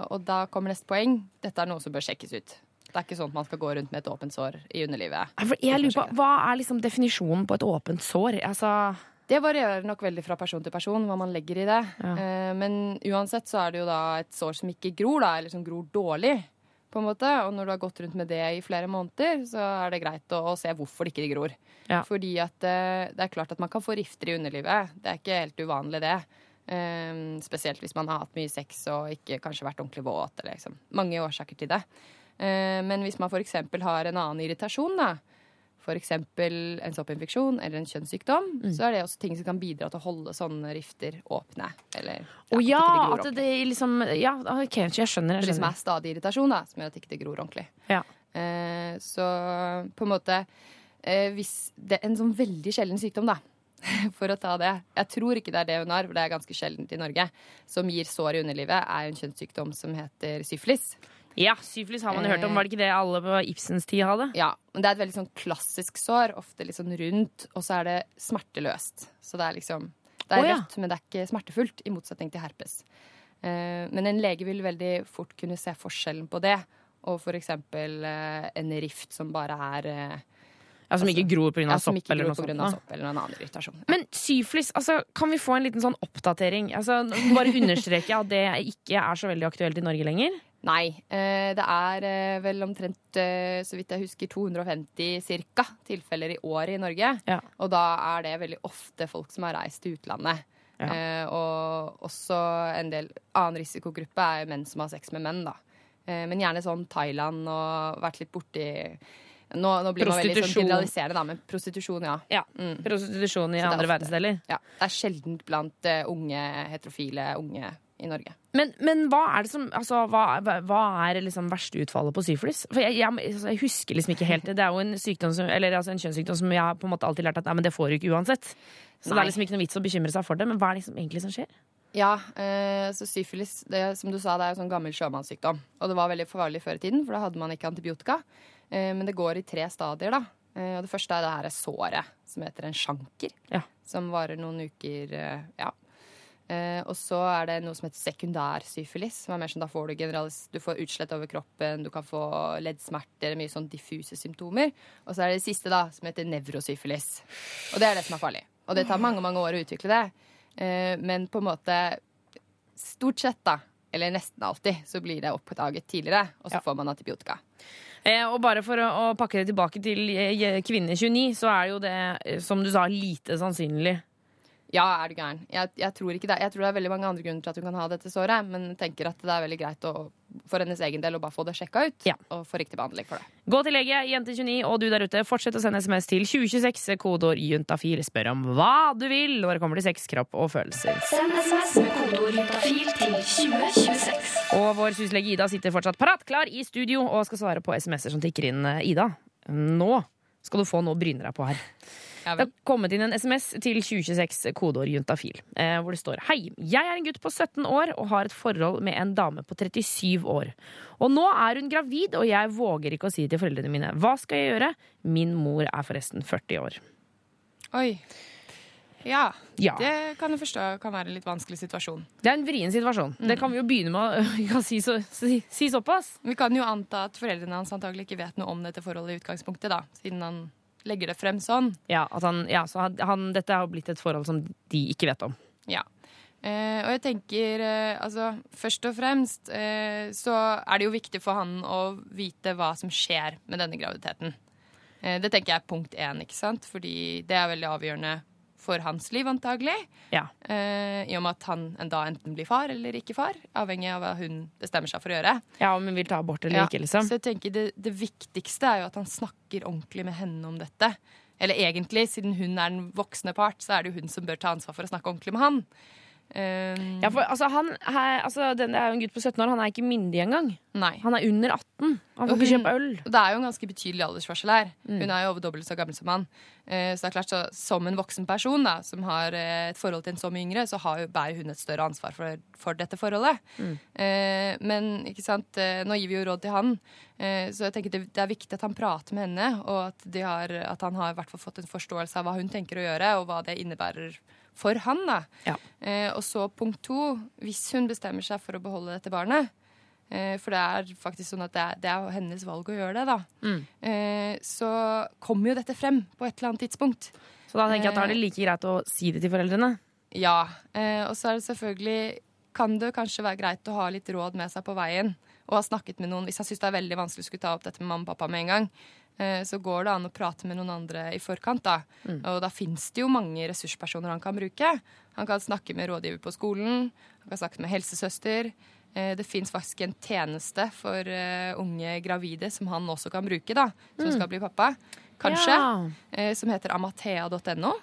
[0.10, 1.20] og da kommer neste poeng.
[1.44, 2.56] Dette er noe som bør sjekkes ut.
[2.90, 5.36] Det er ikke sånn at man skal gå rundt med et åpent sår i underlivet.
[5.62, 8.40] Jeg lurer på, Hva er liksom definisjonen på et åpent sår?
[8.48, 8.96] Altså,
[9.30, 11.82] Det varierer nok veldig fra person til person hva man legger i det.
[12.02, 12.54] Ja.
[12.58, 15.64] men uansett så er det jo da et sår som ikke gror, da, eller som
[15.64, 16.40] gror dårlig.
[16.92, 17.30] På en måte.
[17.46, 20.36] Og når du har gått rundt med det i flere måneder, så er det greit
[20.36, 21.56] å, å se hvorfor det ikke gror.
[21.90, 22.04] Ja.
[22.08, 24.94] Fordi at eh, det er klart at man kan få rifter i underlivet.
[25.00, 26.20] Det er ikke helt uvanlig, det.
[26.70, 30.36] Um, spesielt hvis man har hatt mye sex og ikke kanskje vært ordentlig våt.
[30.42, 30.78] Eller liksom.
[30.98, 31.82] Mange årsaker til det.
[32.40, 33.58] Uh, men hvis man f.eks.
[33.86, 35.16] har en annen irritasjon, da,
[35.80, 36.12] f.eks.
[36.12, 38.72] en soppinfeksjon eller en kjønnssykdom, Mm.
[38.76, 41.70] så er det også ting som kan bidra til å holde sånne rifter åpne.
[41.96, 42.82] Eller Å oh, ja,
[43.14, 45.40] at det, at det liksom Ja, OK, så jeg skjønner.
[45.40, 47.68] Det Jeg liksom er stadig irritasjon da, som gjør at det ikke gror ordentlig.
[47.90, 48.02] Ja.
[48.34, 49.26] Eh, så
[49.96, 50.36] på en måte
[51.02, 53.40] eh, Hvis det er en sånn veldig sjelden sykdom, da,
[54.18, 56.34] for å ta det Jeg tror ikke det er det hun har, for det er
[56.36, 57.30] ganske sjeldent i Norge,
[57.66, 60.92] som gir sår i underlivet, er en kjønnssykdom som heter syfilis.
[61.38, 62.56] Ja, syfilis har man jo hørt om.
[62.58, 64.32] Var det ikke det alle på Ibsens tid hadde?
[64.38, 67.80] Ja, men det er et veldig sånn klassisk sår, ofte litt sånn rundt, og så
[67.80, 69.08] er det smerteløst.
[69.22, 69.92] Så det er liksom
[70.26, 70.58] Det er oh, ja.
[70.60, 72.82] rødt, men det er ikke smertefullt, i motsetning til herpes.
[73.42, 76.58] Eh, men en lege vil veldig fort kunne se forskjellen på det,
[77.08, 80.18] og eksempel eh, en rift som bare er eh,
[80.90, 81.68] Ja, Som ikke gror pga.
[81.70, 82.74] ja, som sopp eller noe sånt?
[82.74, 83.76] sopp eller en annen irritasjon.
[83.88, 86.72] Men syflis, altså, kan vi få en liten sånn oppdatering?
[86.76, 87.04] Altså,
[87.38, 90.40] bare understreke at det ikke er så veldig aktuelt i Norge lenger.
[90.68, 96.34] Nei, eh, det er eh, vel omtrent, eh, så vidt jeg husker, 250 cirka tilfeller
[96.36, 97.14] i året i Norge.
[97.30, 97.38] Ja.
[97.64, 97.84] Og da
[98.18, 100.44] er det veldig ofte folk som har reist til utlandet.
[100.80, 101.28] Ja.
[101.36, 102.36] Og også
[102.80, 105.58] en del annen risikogruppe er menn som har sex med menn, da.
[106.08, 108.64] Men gjerne sånn Thailand og vært litt borti
[109.50, 112.16] Nå, nå blir man veldig sånn generaliserende, da, men prostitusjon, ja.
[112.30, 112.84] Ja, Mm.
[112.86, 114.40] Prostitusjon i andre verdensdeler.
[114.48, 114.60] ja.
[114.78, 118.34] Det er sjeldent blant uh, unge heterofile unge i Norge.
[118.58, 122.64] Men, men hva er det som altså, hva, hva- er liksom verste utfallet på syfilis?
[122.72, 124.56] For jeg, jeg, altså, jeg husker liksom ikke helt det.
[124.58, 126.94] Det er jo en, sykdom som, eller, altså, en kjønnssykdom som jeg har på en
[126.96, 128.54] måte alltid lært at nei, men det får du ikke uansett.
[129.00, 130.48] Så det er liksom ikke noe vits å bekymre seg for det.
[130.50, 131.52] Men hva er det liksom egentlig som skjer?
[131.98, 135.62] Ja, eh, så syfilis, det, som du sa, det er jo sånn gammel sjømannssykdom.
[135.80, 138.20] Og det var veldig farlig før i tiden, for da hadde man ikke antibiotika.
[138.70, 140.24] Eh, men det går i tre stadier, da.
[140.54, 143.34] Eh, og det første er det her såret, som heter en sjanker.
[143.54, 143.64] Ja.
[143.90, 145.72] Som varer noen uker, eh, ja.
[146.50, 149.68] Eh, og så er det noe som heter sekundær syfilis, som er mer sånn da
[149.70, 154.72] får du Du får utslett over kroppen, du kan få leddsmerter, mye sånn diffuse symptomer.
[155.06, 157.22] Og så er det det siste, da, som heter nevrosyfilis.
[157.74, 158.44] Og det er det som er farlig.
[158.68, 160.12] Og det tar mange, mange år å utvikle det.
[160.58, 162.00] Eh, men på en måte
[162.80, 163.58] Stort sett, da,
[163.92, 166.62] eller nesten alltid, så blir det oppdaget tidligere, og så Ja.
[166.62, 167.38] får man antibiotika.
[168.06, 171.66] Eh, og bare for å, å pakke det tilbake til eh, kvinne 29, så er
[171.66, 174.02] det jo det, som du sa, lite sannsynlig.
[174.72, 175.40] Ja, er du gæren.
[175.50, 176.36] Jeg, jeg tror ikke det.
[176.44, 178.46] Jeg tror det er veldig mange andre grunner til at hun kan ha dette såret,
[178.46, 179.94] men tenker at det er veldig greit å,
[180.52, 182.14] for hennes egen del å bare få det sjekka ut, Ja.
[182.30, 183.26] og få riktig behandling for det.
[183.50, 187.42] Gå til lege, jente29, og du der ute, fortsett å sende SMS til 2026, kodeord
[187.42, 188.04] juntafil.
[188.06, 191.02] Spør om hva du vil når det kommer til sex, kropp og følelser.
[191.10, 194.36] Send SMS med kodeord juntafil til 2026.
[194.60, 198.14] Og vår syslege Ida sitter fortsatt parat, klar i studio, og skal svare på SMS-er
[198.14, 198.62] som tikker inn.
[198.86, 199.10] Ida,
[199.50, 200.04] nå
[200.46, 201.58] skal du få noe å bryne deg på her.
[202.26, 206.20] Ja, Det har kommet inn en SMS til 2026, kodeord juntafil, eh, hvor det står
[206.28, 209.44] Hei, jeg er en gutt på 17 år og har et forhold med en dame
[209.44, 210.52] på 37 år.
[211.00, 213.94] Og nå er hun gravid, og jeg våger ikke å si det til foreldrene mine.
[213.96, 214.74] Hva skal jeg gjøre?
[215.04, 216.80] Min mor er forresten 40 år.
[217.74, 218.00] Oi.
[219.08, 219.76] Ja, Ja.
[219.80, 222.04] det kan jeg forstå kan være en litt vanskelig situasjon.
[222.22, 223.16] Det er en vrien situasjon.
[223.20, 226.18] Det kan vi jo begynne med å kan si, så, si, si såpass.
[226.24, 229.20] Vi kan jo anta at foreldrene hans antagelig ikke vet noe om dette forholdet i
[229.22, 230.42] utgangspunktet, da, siden han
[230.88, 231.74] legger det frem sånn.
[231.92, 235.26] Ja, han, ja, så han, han, Dette har blitt et forhold som de ikke vet
[235.28, 235.36] om.
[235.70, 235.84] Ja.
[236.40, 241.20] Eh, og jeg tenker eh, altså Først og fremst eh, så er det jo viktig
[241.20, 244.32] for han å vite hva som skjer med denne graviditeten.
[245.02, 246.68] Eh, det tenker jeg er punkt én, ikke sant?
[246.70, 248.14] Fordi det er veldig avgjørende
[248.60, 249.76] for hans liv, antagelig.
[250.12, 250.26] Ja.
[250.44, 254.04] Eh, I og med at han da enten blir far eller ikke far, avhengig av
[254.04, 255.38] hva hun bestemmer seg for å gjøre.
[255.62, 257.08] ja, Om hun vil ta abort eller Ja, ikke, liksom.
[257.08, 260.60] Så jeg tenker det, det viktigste er jo at han snakker ordentlig med henne om
[260.60, 260.92] dette.
[261.40, 264.36] Eller egentlig, siden hun er den voksne part, så er det jo hun som bør
[264.42, 265.62] ta ansvar for å snakke ordentlig med han.
[266.30, 269.50] Um, Ja, for altså, han er, altså, den, er jo en gutt på 17 år,
[269.50, 270.52] han er ikke myndig engang.
[270.78, 270.92] Nei.
[271.02, 271.96] Han er under 18.
[272.20, 272.88] Han får ikke kjøpe øl.
[273.02, 274.70] Det er jo en ganske betydelig aldersforskjell her.
[274.86, 275.00] Mm.
[275.02, 276.28] Hun er jo over dobbelt så gammel som han.
[276.70, 279.80] Uh, Så det er klart, så, som en voksen person da, som har uh, et
[279.80, 282.78] forhold til en så mye yngre, så har bærer hun et større ansvar for, for
[282.78, 283.42] dette forholdet.
[283.58, 283.76] Mm.
[283.98, 286.76] Uh, men ikke sant, nå gir vi jo råd til han,
[287.20, 290.22] så jeg tenker det, det er viktig at han prater med henne, og at, de
[290.24, 292.86] har, at han har i hvert fall fått en forståelse av hva hun tenker å
[292.86, 294.16] gjøre, og hva det innebærer
[294.60, 295.06] for han.
[295.08, 295.22] da.
[295.80, 299.50] Eh, og så punkt to, hvis hun bestemmer seg for å beholde dette barnet,
[300.12, 303.00] eh, for det er faktisk sånn at det er, det er hennes valg å gjøre
[303.00, 303.20] det, da.
[303.46, 303.60] Mm.
[303.92, 304.72] Eh, så
[305.24, 307.12] kommer jo dette frem på et eller annet tidspunkt.
[307.50, 309.78] Så da tenker jeg at da er det like greit å si det til foreldrene.
[310.18, 310.42] Ja.
[310.74, 312.02] Eh, og så er det selvfølgelig
[312.60, 315.14] Kan det kanskje være greit å ha litt råd med seg på veien.
[315.50, 317.54] Og har snakket med noen Hvis han syns det er veldig vanskelig å skulle ta
[317.58, 318.70] opp dette med mamma og pappa med en gang,
[319.18, 321.64] eh, så går det an å prate med noen andre i forkant.
[321.64, 321.82] da.
[322.06, 322.22] Mm.
[322.26, 324.82] Og da fins det jo mange ressurspersoner han kan bruke.
[325.18, 326.92] Han kan snakke med rådgiver på skolen,
[327.24, 328.54] han kan snakke med helsesøster.
[328.96, 333.54] Eh, Det fins faktisk en tjeneste for eh, unge gravide som han også kan bruke,
[333.54, 334.16] da, som Mm.
[334.16, 334.76] skal bli pappa.
[335.20, 335.92] Kanskje.
[336.16, 336.34] Ja.
[336.34, 337.74] Som heter amathea.no.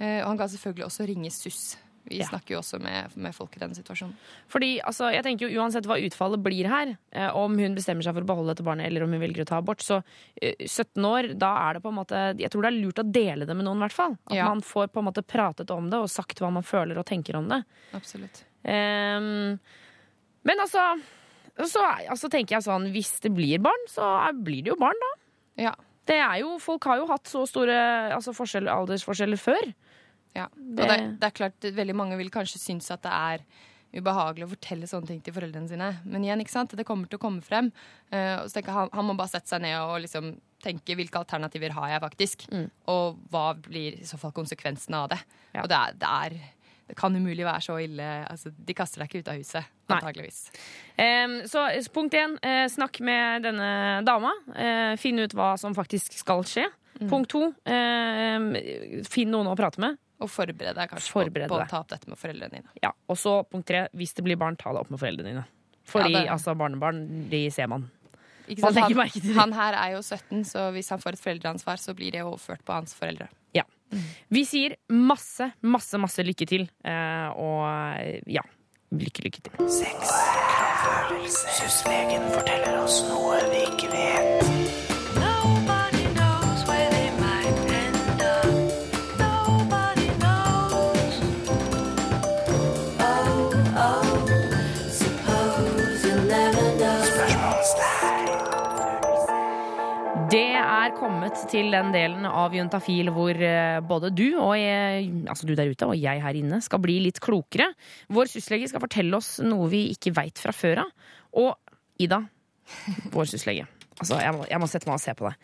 [0.00, 1.76] Og han kan selvfølgelig også ringe SUS.
[2.10, 4.14] Vi snakker jo også med, med folk i denne situasjonen.
[4.50, 8.16] Fordi altså, jeg tenker jo Uansett hva utfallet blir her, eh, om hun bestemmer seg
[8.16, 10.00] for å beholde dette barnet eller om hun velger å ta abort, så
[10.40, 13.06] eh, 17 år, da er det på en måte Jeg tror det er lurt å
[13.06, 14.16] dele det med noen, i hvert fall.
[14.30, 14.48] At Ja.
[14.48, 17.36] man får på en måte pratet om det og sagt hva man føler og tenker
[17.36, 17.62] om det.
[17.96, 18.44] Absolutt.
[18.64, 19.58] Um,
[20.48, 20.82] men altså,
[21.66, 25.12] så, altså tenker jeg sånn Hvis det blir barn, så blir det jo barn, da.
[25.68, 25.74] Ja.
[26.08, 27.74] Det er jo, Folk har jo hatt så store
[28.14, 29.66] altså forskjell, aldersforskjeller før.
[30.38, 30.46] Ja.
[30.54, 33.44] Og det, det er klart, veldig mange vil kanskje synes at det er
[33.88, 35.88] ubehagelig å fortelle sånne ting til foreldrene sine.
[36.04, 36.74] Men igjen, ikke sant?
[36.76, 37.70] det kommer til å komme frem.
[38.12, 41.20] Uh, og så tenker han, han må bare sette seg ned og liksom tenke hvilke
[41.20, 42.46] alternativer har jeg faktisk.
[42.90, 45.20] Og hva blir i så fall konsekvensene av det.
[45.62, 48.08] Og det, er, det, er, det kan umulig være så ille.
[48.28, 50.40] Altså, de kaster deg ikke ut av huset, antageligvis.
[50.98, 53.70] Um, så punkt én, eh, snakk med denne
[54.06, 54.34] dama.
[54.54, 56.66] Eh, finn ut hva som faktisk skal skje.
[56.98, 57.06] Mm.
[57.12, 60.00] Punkt to, eh, finn noen å prate med.
[60.20, 61.68] Og forbered deg kanskje forberede på, på deg.
[61.68, 62.68] å ta opp dette med foreldrene dine.
[62.82, 65.44] Ja, og så punkt tre, hvis det blir barn, ta det opp med foreldrene dine.
[65.86, 67.90] Fordi Ja, det- altså, barnebarn, de ser man.
[68.48, 68.76] Ikke Man sant?
[68.88, 69.36] legger Han, merke til det.
[69.36, 72.64] han her er jo 17, så hvis han får et foreldreansvar, så blir det overført
[72.64, 73.28] på hans foreldre.
[73.54, 73.62] Ja.
[74.30, 76.68] Vi sier masse, masse, masse lykke til.
[76.84, 78.42] eh, og ja,
[78.92, 79.52] lykke, lykke til.
[81.28, 84.47] Syslegen forteller oss noe vi ikke vet.
[101.08, 105.70] Kommet til den delen av Juntafil hvor eh, både du og jeg, altså du der
[105.72, 107.70] ute og jeg her inne skal bli litt klokere.
[108.12, 110.92] Vår syslege skal fortelle oss noe vi ikke veit fra før av.
[111.40, 111.54] Og
[112.04, 112.20] Ida,
[113.14, 113.64] vår syslege.
[113.98, 115.34] Altså, jeg må, jeg må sette meg og se på det.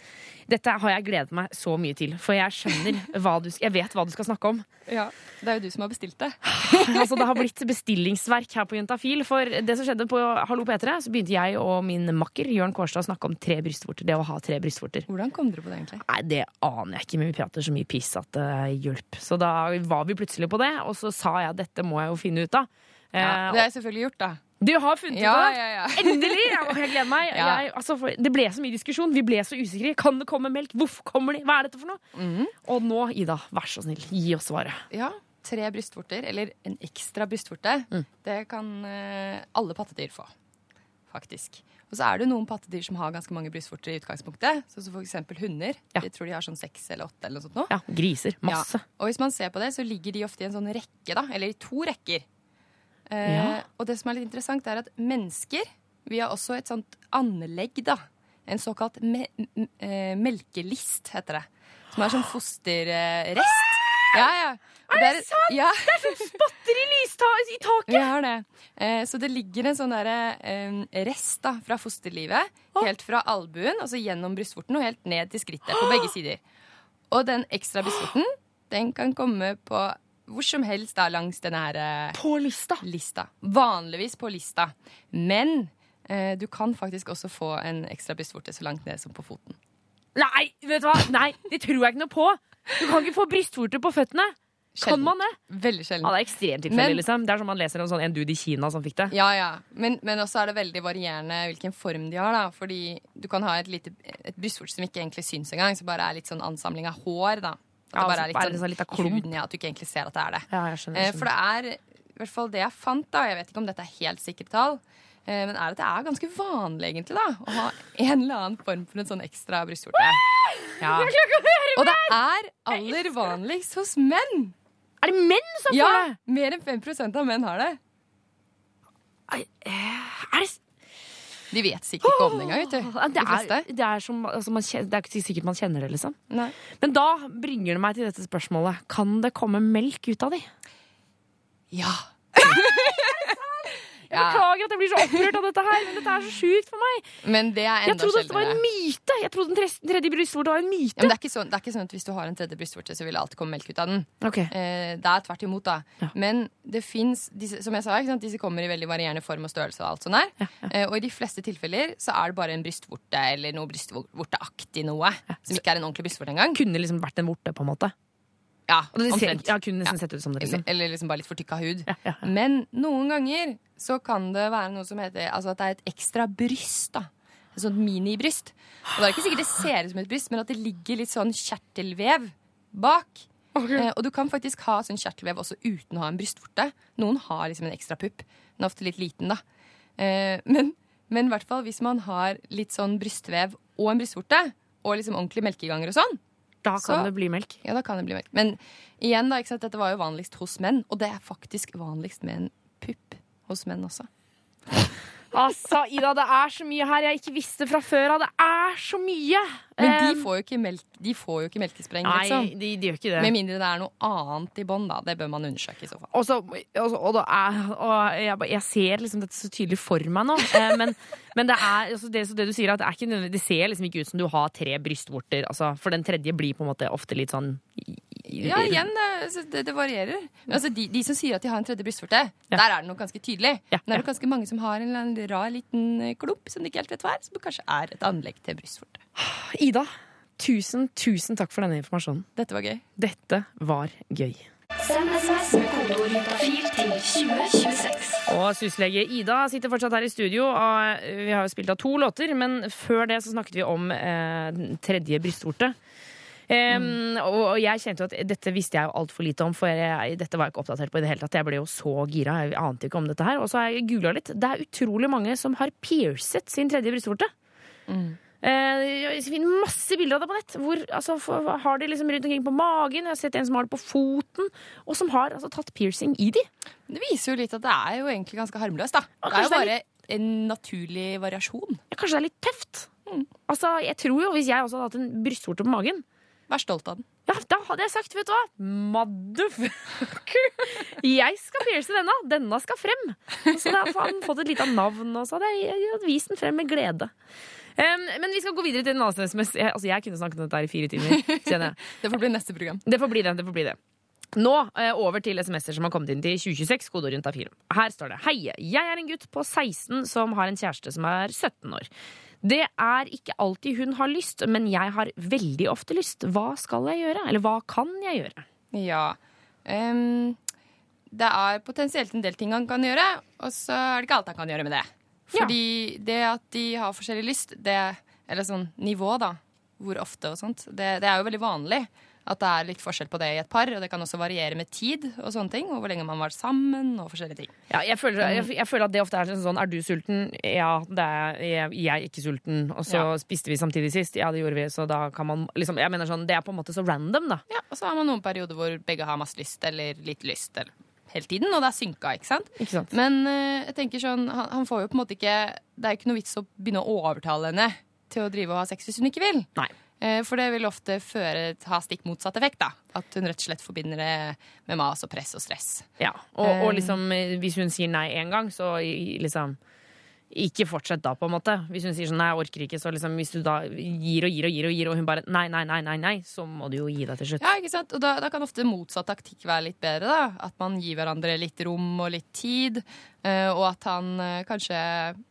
[0.55, 3.97] Dette har jeg gledet meg så mye til, for jeg skjønner hva du, jeg vet
[3.97, 4.61] hva du skal snakke om.
[4.93, 5.07] Ja,
[5.41, 6.29] Det er jo du som har bestilt det.
[7.01, 9.25] altså, det har blitt bestillingsverk her på Juntafil.
[9.27, 13.05] For det som skjedde på Hallo P3, så begynte jeg og min makker Jørn Kårstad
[13.05, 14.07] å snakke om tre brystvorter.
[14.07, 15.09] Det å ha tre brystvorter.
[15.09, 16.03] Hvordan kom dere på det, egentlig?
[16.05, 18.49] Nei, Det aner jeg ikke, men vi prater så mye piss at det
[18.85, 19.25] hjelper.
[19.25, 19.55] Så da
[19.89, 22.45] var vi plutselig på det, og så sa jeg at dette må jeg jo finne
[22.47, 22.69] ut av.
[23.15, 24.29] Ja, Eh, det har jeg selvfølgelig gjort, da.
[24.69, 25.59] Du har funnet Ja, ut av det?
[25.59, 25.85] ja, ja.
[26.03, 26.41] Endelig!
[26.45, 27.31] Jeg, jeg gleder meg.
[27.41, 27.47] Ja.
[27.65, 29.13] Jeg, altså, det ble så mye diskusjon.
[29.15, 29.95] Vi ble så usikre.
[29.99, 30.73] Kan det komme melk?
[30.79, 31.43] Hvorfor kommer de?
[31.47, 32.01] Hva er dette for noe?
[32.17, 32.47] Mm.
[32.73, 34.73] Og nå, Ida, vær så snill, gi oss svaret.
[34.95, 35.13] Ja,
[35.45, 37.75] Tre brystvorter, eller en ekstra brystvorte,
[38.25, 40.25] det kan uh, alle pattedyr få.
[41.13, 41.59] Faktisk.
[41.93, 44.65] Og så er det noen pattedyr som har ganske mange brystvorter i utgangspunktet.
[44.73, 45.77] Så, som for eksempel hunder.
[45.95, 47.67] Jeg tror de har sånn seks eller åtte eller noe sånt nå.
[47.71, 48.39] Ja, griser.
[48.41, 48.81] Masse.
[48.81, 48.89] Ja.
[48.99, 51.23] Og hvis man ser på det, så ligger de ofte i en sånn rekke, da.
[51.37, 52.25] Eller i to rekker.
[53.11, 53.63] Eh, Ja.
[53.79, 55.63] Og det som er litt interessant, er at mennesker
[56.07, 57.97] Vi har også et sånt anlegg, da.
[58.47, 59.27] En såkalt me
[59.81, 61.45] eh, melkelist, heter det.
[61.95, 63.71] Som er sånn fosterrest.
[64.15, 64.51] Ja, ja.
[64.91, 65.55] Og Er det sant?
[65.57, 65.71] Ja.
[65.75, 67.97] Det er sånn spotter i lystaket i taket!
[68.05, 68.35] Har det.
[68.77, 70.77] Eh, så det ligger en sånn derre eh,
[71.09, 72.53] rest da, fra fosterlivet.
[72.83, 76.39] Helt fra albuen, altså gjennom brystvorten og helt ned til skrittet på begge sider.
[77.17, 78.29] Og den ekstra brystvorten,
[78.75, 79.81] den kan komme på
[80.27, 82.79] hvor som helst da langs denne her eh, På lista?
[82.83, 83.27] lista.
[83.41, 84.71] Vanligvis på lista.
[85.11, 85.69] Men
[86.09, 89.57] eh, du kan faktisk også få en ekstra brystvorte så langt ned som på foten.
[90.17, 90.95] Nei, vet du hva?
[91.11, 92.31] Nei, det tror jeg ikke noe på.
[92.81, 94.25] Du kan ikke få brystvorte på føttene.
[94.83, 95.29] Kan man det?
[95.63, 96.07] Veldig sjelden.
[96.09, 97.27] Ja, det er ekstremt tilfellig, Men- liksom.
[97.27, 99.07] Det er som man leser om sånn en dude i Kina som fikk det.
[99.15, 99.51] Ja, ja.
[99.71, 102.33] Men, men også er det veldig varierende hvilken form de har.
[102.35, 103.93] da Fordi du kan ha et, lite,
[104.25, 107.41] et brystvorte som ikke egentlig syns engang, som bare er litt sånn ansamling av hår.
[107.45, 107.55] da
[107.95, 109.29] At Ja, det bare er litt bare sånn sånn liten klump.
[109.33, 110.43] ja, At du ikke egentlig ser at det er det.
[110.51, 111.19] Ja, jeg skjønner, jeg skjønner.
[111.19, 111.79] For det er
[112.15, 114.47] i hvert fall det jeg fant, da, jeg vet ikke om dette er helt sikre
[114.51, 114.77] tall,
[115.27, 117.65] eh, men er at det er ganske vanlig egentlig da, å ha
[118.05, 120.05] en eller annen form for en sånn ekstra brystvorte.
[120.83, 120.99] Ja.
[121.79, 124.53] Og det er aller vanligst hos menn.
[125.03, 126.13] Er det menn som får det?
[126.39, 127.73] Mer enn 5% av menn har det.
[129.35, 130.49] Er det
[131.55, 132.99] De vet sikkert ikke om det engang, vet du.
[133.15, 136.17] Det er, det, er som, altså man det er ikke sikkert man kjenner det, liksom.
[136.35, 136.51] Nei.
[136.83, 138.83] Men da bringer det meg til dette spørsmålet.
[138.93, 140.43] Kan det komme melk ut av de?
[141.75, 141.95] Ja.
[144.11, 146.71] Jeg beklager at jeg blir så opprørt av dette her, men dette er så sjukt
[146.73, 147.11] for meg.
[147.37, 149.19] Men det er Jeg trodde dette var en myte.
[149.23, 151.01] Jeg trodde den tredje brystvorta var en Ja, myte.
[151.01, 152.97] men det, er sånn, det er ikke sånn at hvis du har en tredje brystvorte,
[152.99, 154.05] så vil det alltid komme melk ut av den.
[154.25, 154.47] Okay.
[154.51, 156.09] Eh, det er tvert imot, da.
[156.15, 157.27] Men det fins,
[157.65, 159.81] som jeg sa, disse kommer i veldig varierende form og størrelse.
[159.85, 160.49] Og alt sånt der.
[160.71, 164.85] Eh, og i de fleste tilfeller så er det bare en brystvorte eller noe brystvorteaktig
[164.89, 165.11] noe.
[165.43, 166.55] Som ikke er en ordentlig brystvorte engang.
[166.57, 167.93] Kunne liksom vært en vorte, på en måte.
[168.69, 169.49] Ja, Og det ser, omtrent.
[169.51, 170.65] ja, kunne nesten sett ut som det, Eller, liksom.
[170.73, 171.83] eller liksom bare litt fortykka hud.
[172.25, 175.85] Men noen ganger så kan det være noe som heter Altså at det er et
[175.93, 176.93] ekstra bryst.
[176.97, 177.03] da
[177.57, 178.55] Et sånt minibryst.
[178.97, 180.97] Og det er ikke sikkert det ser ut som et bryst, men at det ligger
[181.03, 182.31] litt sånn kjertelvev
[182.73, 183.27] bak.
[183.55, 186.73] Eh, og du kan faktisk ha sånn kjertelvev også uten å ha en brystvorte.
[186.99, 188.25] Noen har liksom en ekstra pupp.
[188.57, 189.37] Den er ofte litt liten, da.
[190.01, 190.73] Eh, men,
[191.13, 194.41] men i hvert fall hvis man har litt sånn brystvev og en brystvorte,
[194.85, 196.19] og liksom ordentlige melkeganger og sånn,
[196.65, 197.59] Da kan det bli melk.
[197.65, 198.31] ja, da kan det bli melk.
[198.33, 198.55] Men
[198.99, 199.65] igjen, da, ikke sant?
[199.67, 202.51] dette var jo vanligst hos menn, og det er faktisk vanligst med en
[202.85, 203.19] pupp
[203.51, 204.09] hos menn også.
[205.35, 208.25] Altså, Ida, det er så mye her jeg ikke visste fra før av.
[208.25, 209.41] Det er så mye!
[209.75, 212.47] Men de får jo ikke, melk, de får jo ikke melkespreng, Nei, liksom.
[212.61, 213.23] de, de gjør ikke det.
[213.25, 215.01] Med mindre det er noe annet i bånn, da.
[215.03, 216.11] Det bør man undersøke i så fall.
[216.21, 217.25] Også, også, og, da,
[217.75, 220.39] og, jeg, jeg ser liksom dette så tydelig for meg nå.
[220.55, 220.95] Eh, men,
[221.35, 223.73] men det er altså det, så det du sier, at det, er ikke, det ser
[223.73, 225.49] liksom ikke ut som du har tre brystvorter.
[225.51, 227.57] Altså, for den tredje blir på en måte ofte litt sånn
[228.25, 230.23] Ja, igjen, det, det, det varierer.
[230.47, 232.89] Men altså, de, de som sier at de har en tredje brystvorte, der er det
[232.89, 233.59] nok ganske tydelig.
[233.69, 236.49] Men det er nok ganske mange som har en eller annen rar liten eh, klump
[236.49, 239.05] som de ikke helt vet hva er, som kanskje er et anlegg til brystvorte.
[239.61, 239.85] Ida,
[240.41, 242.25] tusen, tusen takk for denne informasjonen.
[242.41, 242.81] Dette var gøy.
[242.97, 244.35] Dette var gøy.
[244.85, 248.15] Send SMS med kodeord juntafil til 2026.
[248.35, 250.49] Og syslege Ida sitter fortsatt her i studio.
[250.49, 253.93] Og vi har jo spilt av to låter, men før det så snakket vi om
[253.95, 255.75] eh, tredje brystvorte.
[256.53, 259.71] Em, og og jeg kjente jo at dette visste jeg jo altfor lite om, for
[259.71, 261.39] jeg, dette var jeg ikke oppdatert på i det hele tatt.
[261.39, 262.41] Jeg ble jo så gira.
[262.45, 263.41] Jeg ante ikke om dette her.
[263.43, 264.35] Og så har jeg googla litt.
[264.35, 267.31] Det er utrolig mange som har piercet sin tredje brystvorte.
[267.89, 268.13] Mm.
[268.45, 270.57] Jeg finner masse bilder av det på nett.
[270.61, 271.17] Hvor, altså,
[271.65, 273.07] har de liksom rundt omkring på magen.
[273.07, 274.51] Jeg har sett en som har det på foten,
[274.85, 276.43] og som har altså, tatt piercing i de.
[276.93, 279.07] Det viser jo litt at det er jo egentlig ganske harmløst, da.
[279.25, 279.79] Det er jo bare
[280.13, 281.79] en naturlig variasjon.
[281.89, 282.89] Ja, Kanskje det er litt tøft.
[283.49, 286.01] Altså, jeg tror jo Hvis jeg også hadde hatt en brystvorte på magen
[286.55, 287.07] Vær stolt av den.
[287.27, 288.43] Ja, Da hadde jeg sagt, vet du hva
[288.95, 290.45] Motherfucker!
[291.03, 292.15] Jeg skal pierce denne.
[292.31, 293.03] Denne skal frem.
[293.51, 296.55] Og så hadde han fått et lite navn, og så hadde jeg, vist den frem
[296.61, 297.11] med glede.
[297.75, 299.57] Um, men vi skal gå videre til en annen SMS.
[299.59, 301.17] Jeg, altså, jeg kunne snakket om dette her i fire timer.
[301.27, 301.75] jeg.
[302.05, 302.79] Det får bli neste program.
[302.87, 303.35] Det får bli det.
[303.41, 303.75] det, får bli det.
[304.39, 306.91] Nå eh, over til SMS-er som har kommet inn til 2026.
[306.95, 307.51] kode rundt av film.
[307.75, 311.07] Her står det Hei, jeg er en gutt på 16 som har en kjæreste som
[311.11, 311.91] er 17 år.
[312.45, 316.27] Det er ikke alltid hun har lyst, men jeg har veldig ofte lyst.
[316.29, 317.23] Hva skal jeg gjøre?
[317.31, 318.45] Eller hva kan jeg gjøre?
[318.85, 319.05] Ja.
[319.65, 320.35] Um,
[321.09, 323.07] det er potensielt en del ting han kan gjøre,
[323.41, 324.85] og så er det ikke alt han kan gjøre med det.
[325.35, 325.65] Fordi
[326.05, 327.79] det at de har forskjellig lyst, det,
[328.29, 329.33] eller sånn nivå, da,
[329.81, 331.81] hvor ofte og sånt, det, det er jo veldig vanlig.
[332.27, 334.57] At det er litt forskjell på det i et par, og det kan også variere
[334.57, 335.67] med tid og sånne ting.
[335.69, 337.51] Og hvor lenge man var sammen, og forskjellige ting.
[337.69, 340.23] Ja, jeg, føler, jeg, jeg føler at det ofte er sånn Er du sulten?
[340.41, 342.63] Ja, det er jeg, jeg er ikke sulten.
[342.73, 343.19] Og så Ja.
[343.21, 344.17] spiste vi samtidig sist.
[344.17, 344.65] Ja, det gjorde vi.
[344.73, 347.29] Så da kan man liksom Jeg mener sånn, Det er på en måte så random,
[347.29, 347.41] da.
[347.53, 350.57] Ja, Og så har man noen perioder hvor begge har masse lyst, eller litt lyst,
[350.57, 350.73] eller
[351.15, 352.49] hele tiden, og det er synka, ikke sant?
[352.59, 352.93] Ikke sant?
[352.97, 355.35] Men uh, jeg tenker sånn, han, han får jo på en måte ikke
[355.77, 357.69] Det er ikke noe vits å begynne å overtale henne
[358.11, 359.45] til å drive og ha sex hvis hun ikke vil.
[359.59, 359.69] Nei.
[360.05, 362.59] Eh, For det vil ofte føre, ha stikk motsatt effekt.
[362.61, 364.37] da At hun rett og slett forbinder det
[364.69, 365.71] med mas og press og stress.
[366.03, 366.75] Ja, og, og Eh.
[366.81, 369.57] liksom eh, hvis hun sier nei én gang, så liksom
[370.35, 371.53] ikke fortsett da, på en måte.
[371.71, 374.33] Hvis hun sier sånn nei, jeg orker ikke, så liksom hvis du da gir og
[374.35, 376.67] gir og gir, og gir og hun bare nei, nei, nei, nei, nei, så må
[376.73, 377.45] du jo gi deg til slutt.
[377.47, 377.93] Ja, ikke sant?
[377.95, 380.09] Og da, da kan ofte motsatt taktikk være litt bedre.
[380.11, 382.83] da At man gir hverandre litt rom og litt tid.
[383.23, 384.81] og at han kanskje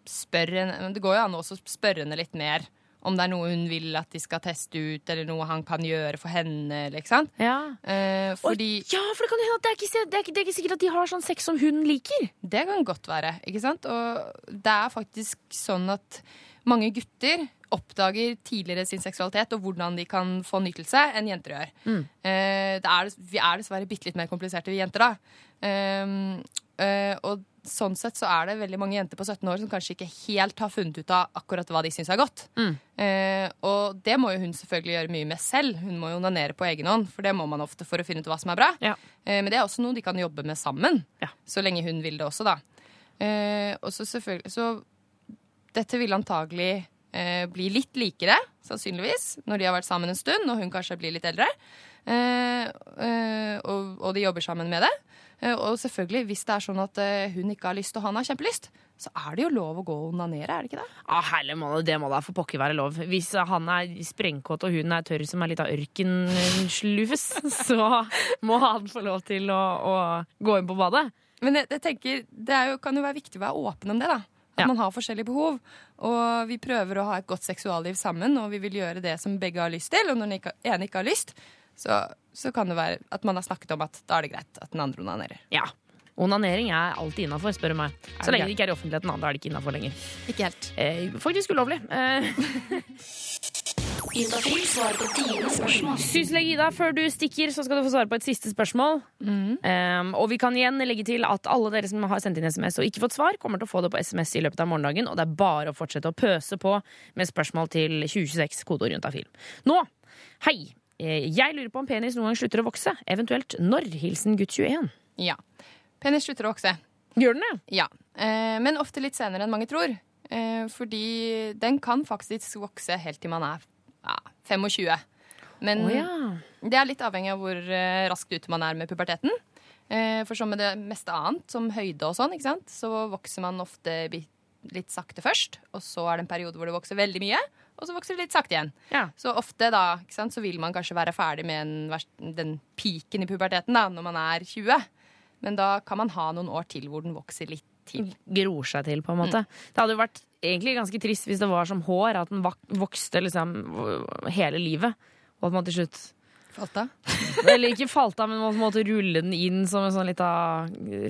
[0.10, 2.64] spør henne Det går jo an å spørre henne litt mer
[3.08, 5.84] om det er noe hun vil at de skal teste ut, eller noe han kan
[5.84, 6.86] gjøre for henne.
[6.94, 7.34] Ikke sant?
[7.42, 7.58] Ja.
[7.84, 10.42] Eh, fordi Ja, for det kan hende at det er, ikke, det, er ikke, det
[10.42, 12.30] er ikke sikkert at de har sånn sex som hun liker.
[12.42, 13.90] Det kan godt være, ikke sant?
[13.90, 16.24] Og det er faktisk sånn at
[16.70, 21.72] mange gutter oppdager tidligere sin seksualitet og hvordan de kan få nytelse, enn jenter gjør.
[21.90, 22.04] Mm.
[22.22, 25.40] Eh, det er, vi er dessverre bitte litt mer kompliserte, vi jenter, da.
[25.64, 26.44] Um,
[26.82, 29.96] Eh, og sånn sett så er det veldig mange jenter på 17 år som kanskje
[29.96, 32.46] ikke helt har funnet ut av akkurat hva de syns er godt.
[32.60, 32.74] Mm.
[33.06, 35.80] Eh, og det må jo hun selvfølgelig gjøre mye med selv.
[35.80, 38.24] Hun må jo onanere på egen hånd, for det må man ofte for å finne
[38.24, 38.70] ut hva som er bra.
[38.84, 38.98] Ja.
[39.24, 41.04] Eh, men det er også noe de kan jobbe med sammen.
[41.24, 41.32] Ja.
[41.48, 42.58] Så lenge hun vil det også, da.
[43.24, 44.68] Eh, og så selvfølgelig Så
[45.74, 46.84] dette vil antagelig
[47.14, 48.36] eh, bli litt likere,
[48.66, 51.48] sannsynligvis, når de har vært sammen en stund, og hun kanskje blir litt eldre.
[52.06, 54.92] Eh, eh, og, og de jobber sammen med det.
[55.44, 57.00] Eh, og selvfølgelig, hvis det er sånn at
[57.36, 58.70] hun ikke har lyst og han har kjempelyst,
[59.04, 61.00] så er det jo lov å gå og onanere, er det ikke det?
[61.12, 63.00] Ah, herlig må det, det må da for pokker være lov.
[63.10, 67.26] Hvis han er sprengkåt og hun er tørr som ei lita ørkenslufes,
[67.68, 67.88] så
[68.46, 69.96] må han få lov til å, å
[70.44, 71.08] gå inn på badet.
[71.44, 74.12] Men jeg, jeg tenker, det jo, kan jo være viktig å være åpen om det,
[74.14, 74.22] da.
[74.54, 74.68] At Ja.
[74.70, 75.56] man har forskjellige behov.
[76.06, 79.40] Og vi prøver å ha et godt seksualliv sammen, og vi vil gjøre det som
[79.42, 80.12] begge har lyst til.
[80.14, 81.34] Og når den ene ikke har lyst,
[81.76, 82.04] så,
[82.34, 84.72] så kan det være at man har snakket om at da er det greit at
[84.74, 85.42] den andre onanerer.
[85.54, 85.66] Ja.
[86.14, 87.96] Onanering er alltid innafor, spør du meg.
[88.22, 89.96] Så lenge det ikke er i offentligheten, da, er det ikke innafor lenger.
[90.30, 90.70] Ikke helt.
[90.78, 91.80] Eh, faktisk ulovlig.
[91.90, 92.22] Eh.
[96.04, 99.02] Syslege Ida, før du stikker, så skal du få svare på et siste spørsmål.
[99.26, 102.78] Um, og vi kan igjen legge til at alle dere som har sendt inn SMS
[102.78, 105.10] og ikke fått svar, kommer til å få det på SMS i løpet av morgendagen,
[105.10, 106.78] og det er bare å fortsette å pøse på
[107.18, 109.28] med spørsmål til 2026, kodeord juntafil.
[109.70, 109.82] Nå,
[110.46, 110.58] hei!
[111.02, 112.94] Eh, Jeg lurer på om penis noen gang slutter å vokse.
[113.10, 113.90] Eventuelt når.
[114.02, 114.90] Hilsen gutt 21.
[115.22, 115.38] Ja.
[116.04, 116.76] Penis slutter å vokse.
[117.20, 117.54] Gjør den det?
[117.80, 117.88] Ja.
[118.16, 119.94] Eh, men ofte litt senere enn mange tror.
[120.30, 123.66] Eh, fordi den kan faktisk vokse helt til man er
[124.50, 124.94] 25.
[125.64, 126.08] Men oh, ja.
[126.60, 127.60] det er litt avhengig av hvor
[128.12, 129.32] raskt ute man er med puberteten.
[130.28, 132.34] For som med det meste annet, som høyde og sånn,
[132.68, 135.62] så vokser man ofte litt sakte først.
[135.72, 137.40] Og så er det en periode hvor det vokser veldig mye,
[137.84, 138.72] og så vokser det litt sakte igjen.
[138.94, 139.10] Ja.
[139.20, 143.28] Så ofte da, sant, så vil man kanskje være ferdig med en, den piken i
[143.28, 144.88] puberteten da, når man er 20.
[145.44, 148.14] Men da kan man ha noen år til hvor den vokser litt til.
[148.24, 149.44] gror seg til, på en måte.
[149.76, 152.44] Det hadde jo vært egentlig ganske trist hvis det var som hår, at den
[152.80, 153.52] vokste liksom
[154.32, 154.96] hele livet.
[155.42, 156.00] Og at man til slutt
[156.54, 156.92] Falt av?
[157.50, 160.28] Eller ikke falt av, men man måtte rulle den inn som en sånn lita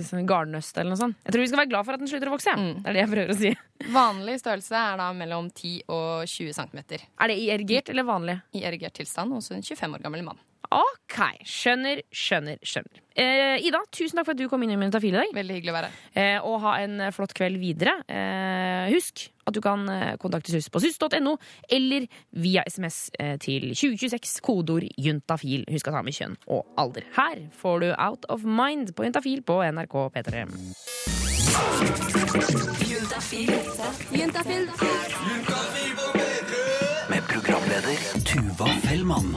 [0.08, 1.18] sånn garnnøst eller noe sånt.
[1.26, 2.54] Jeg tror vi skal være glad for at den slutter å vokse.
[2.54, 2.70] ja.
[2.80, 3.52] Det er det jeg prøver å si.
[3.94, 6.82] Vanlig størrelse er da mellom 10 og 20 cm.
[7.04, 8.38] Er det i erigert eller vanlig?
[8.56, 10.40] I erigert tilstand hos en 25 år gammel mann.
[10.74, 11.16] OK.
[11.46, 13.00] Skjønner, skjønner, skjønner.
[13.14, 15.30] Eh, Ida, tusen takk for at du kom inn i Juntafil i dag.
[15.36, 15.90] Veldig hyggelig å være.
[16.18, 17.94] Eh, og ha en eh, flott kveld videre.
[18.10, 21.36] Eh, husk at du kan eh, kontakte SUS på sus.no,
[21.70, 22.08] eller
[22.42, 25.62] via SMS eh, til 2026, kodeord juntafil.
[25.70, 27.06] Husk å ta med kjønn og alder.
[27.14, 30.46] Her får du Out of Mind på Juntafil på NRK P3.
[37.10, 37.96] Med programleder
[38.26, 39.36] Tuva Fellmann.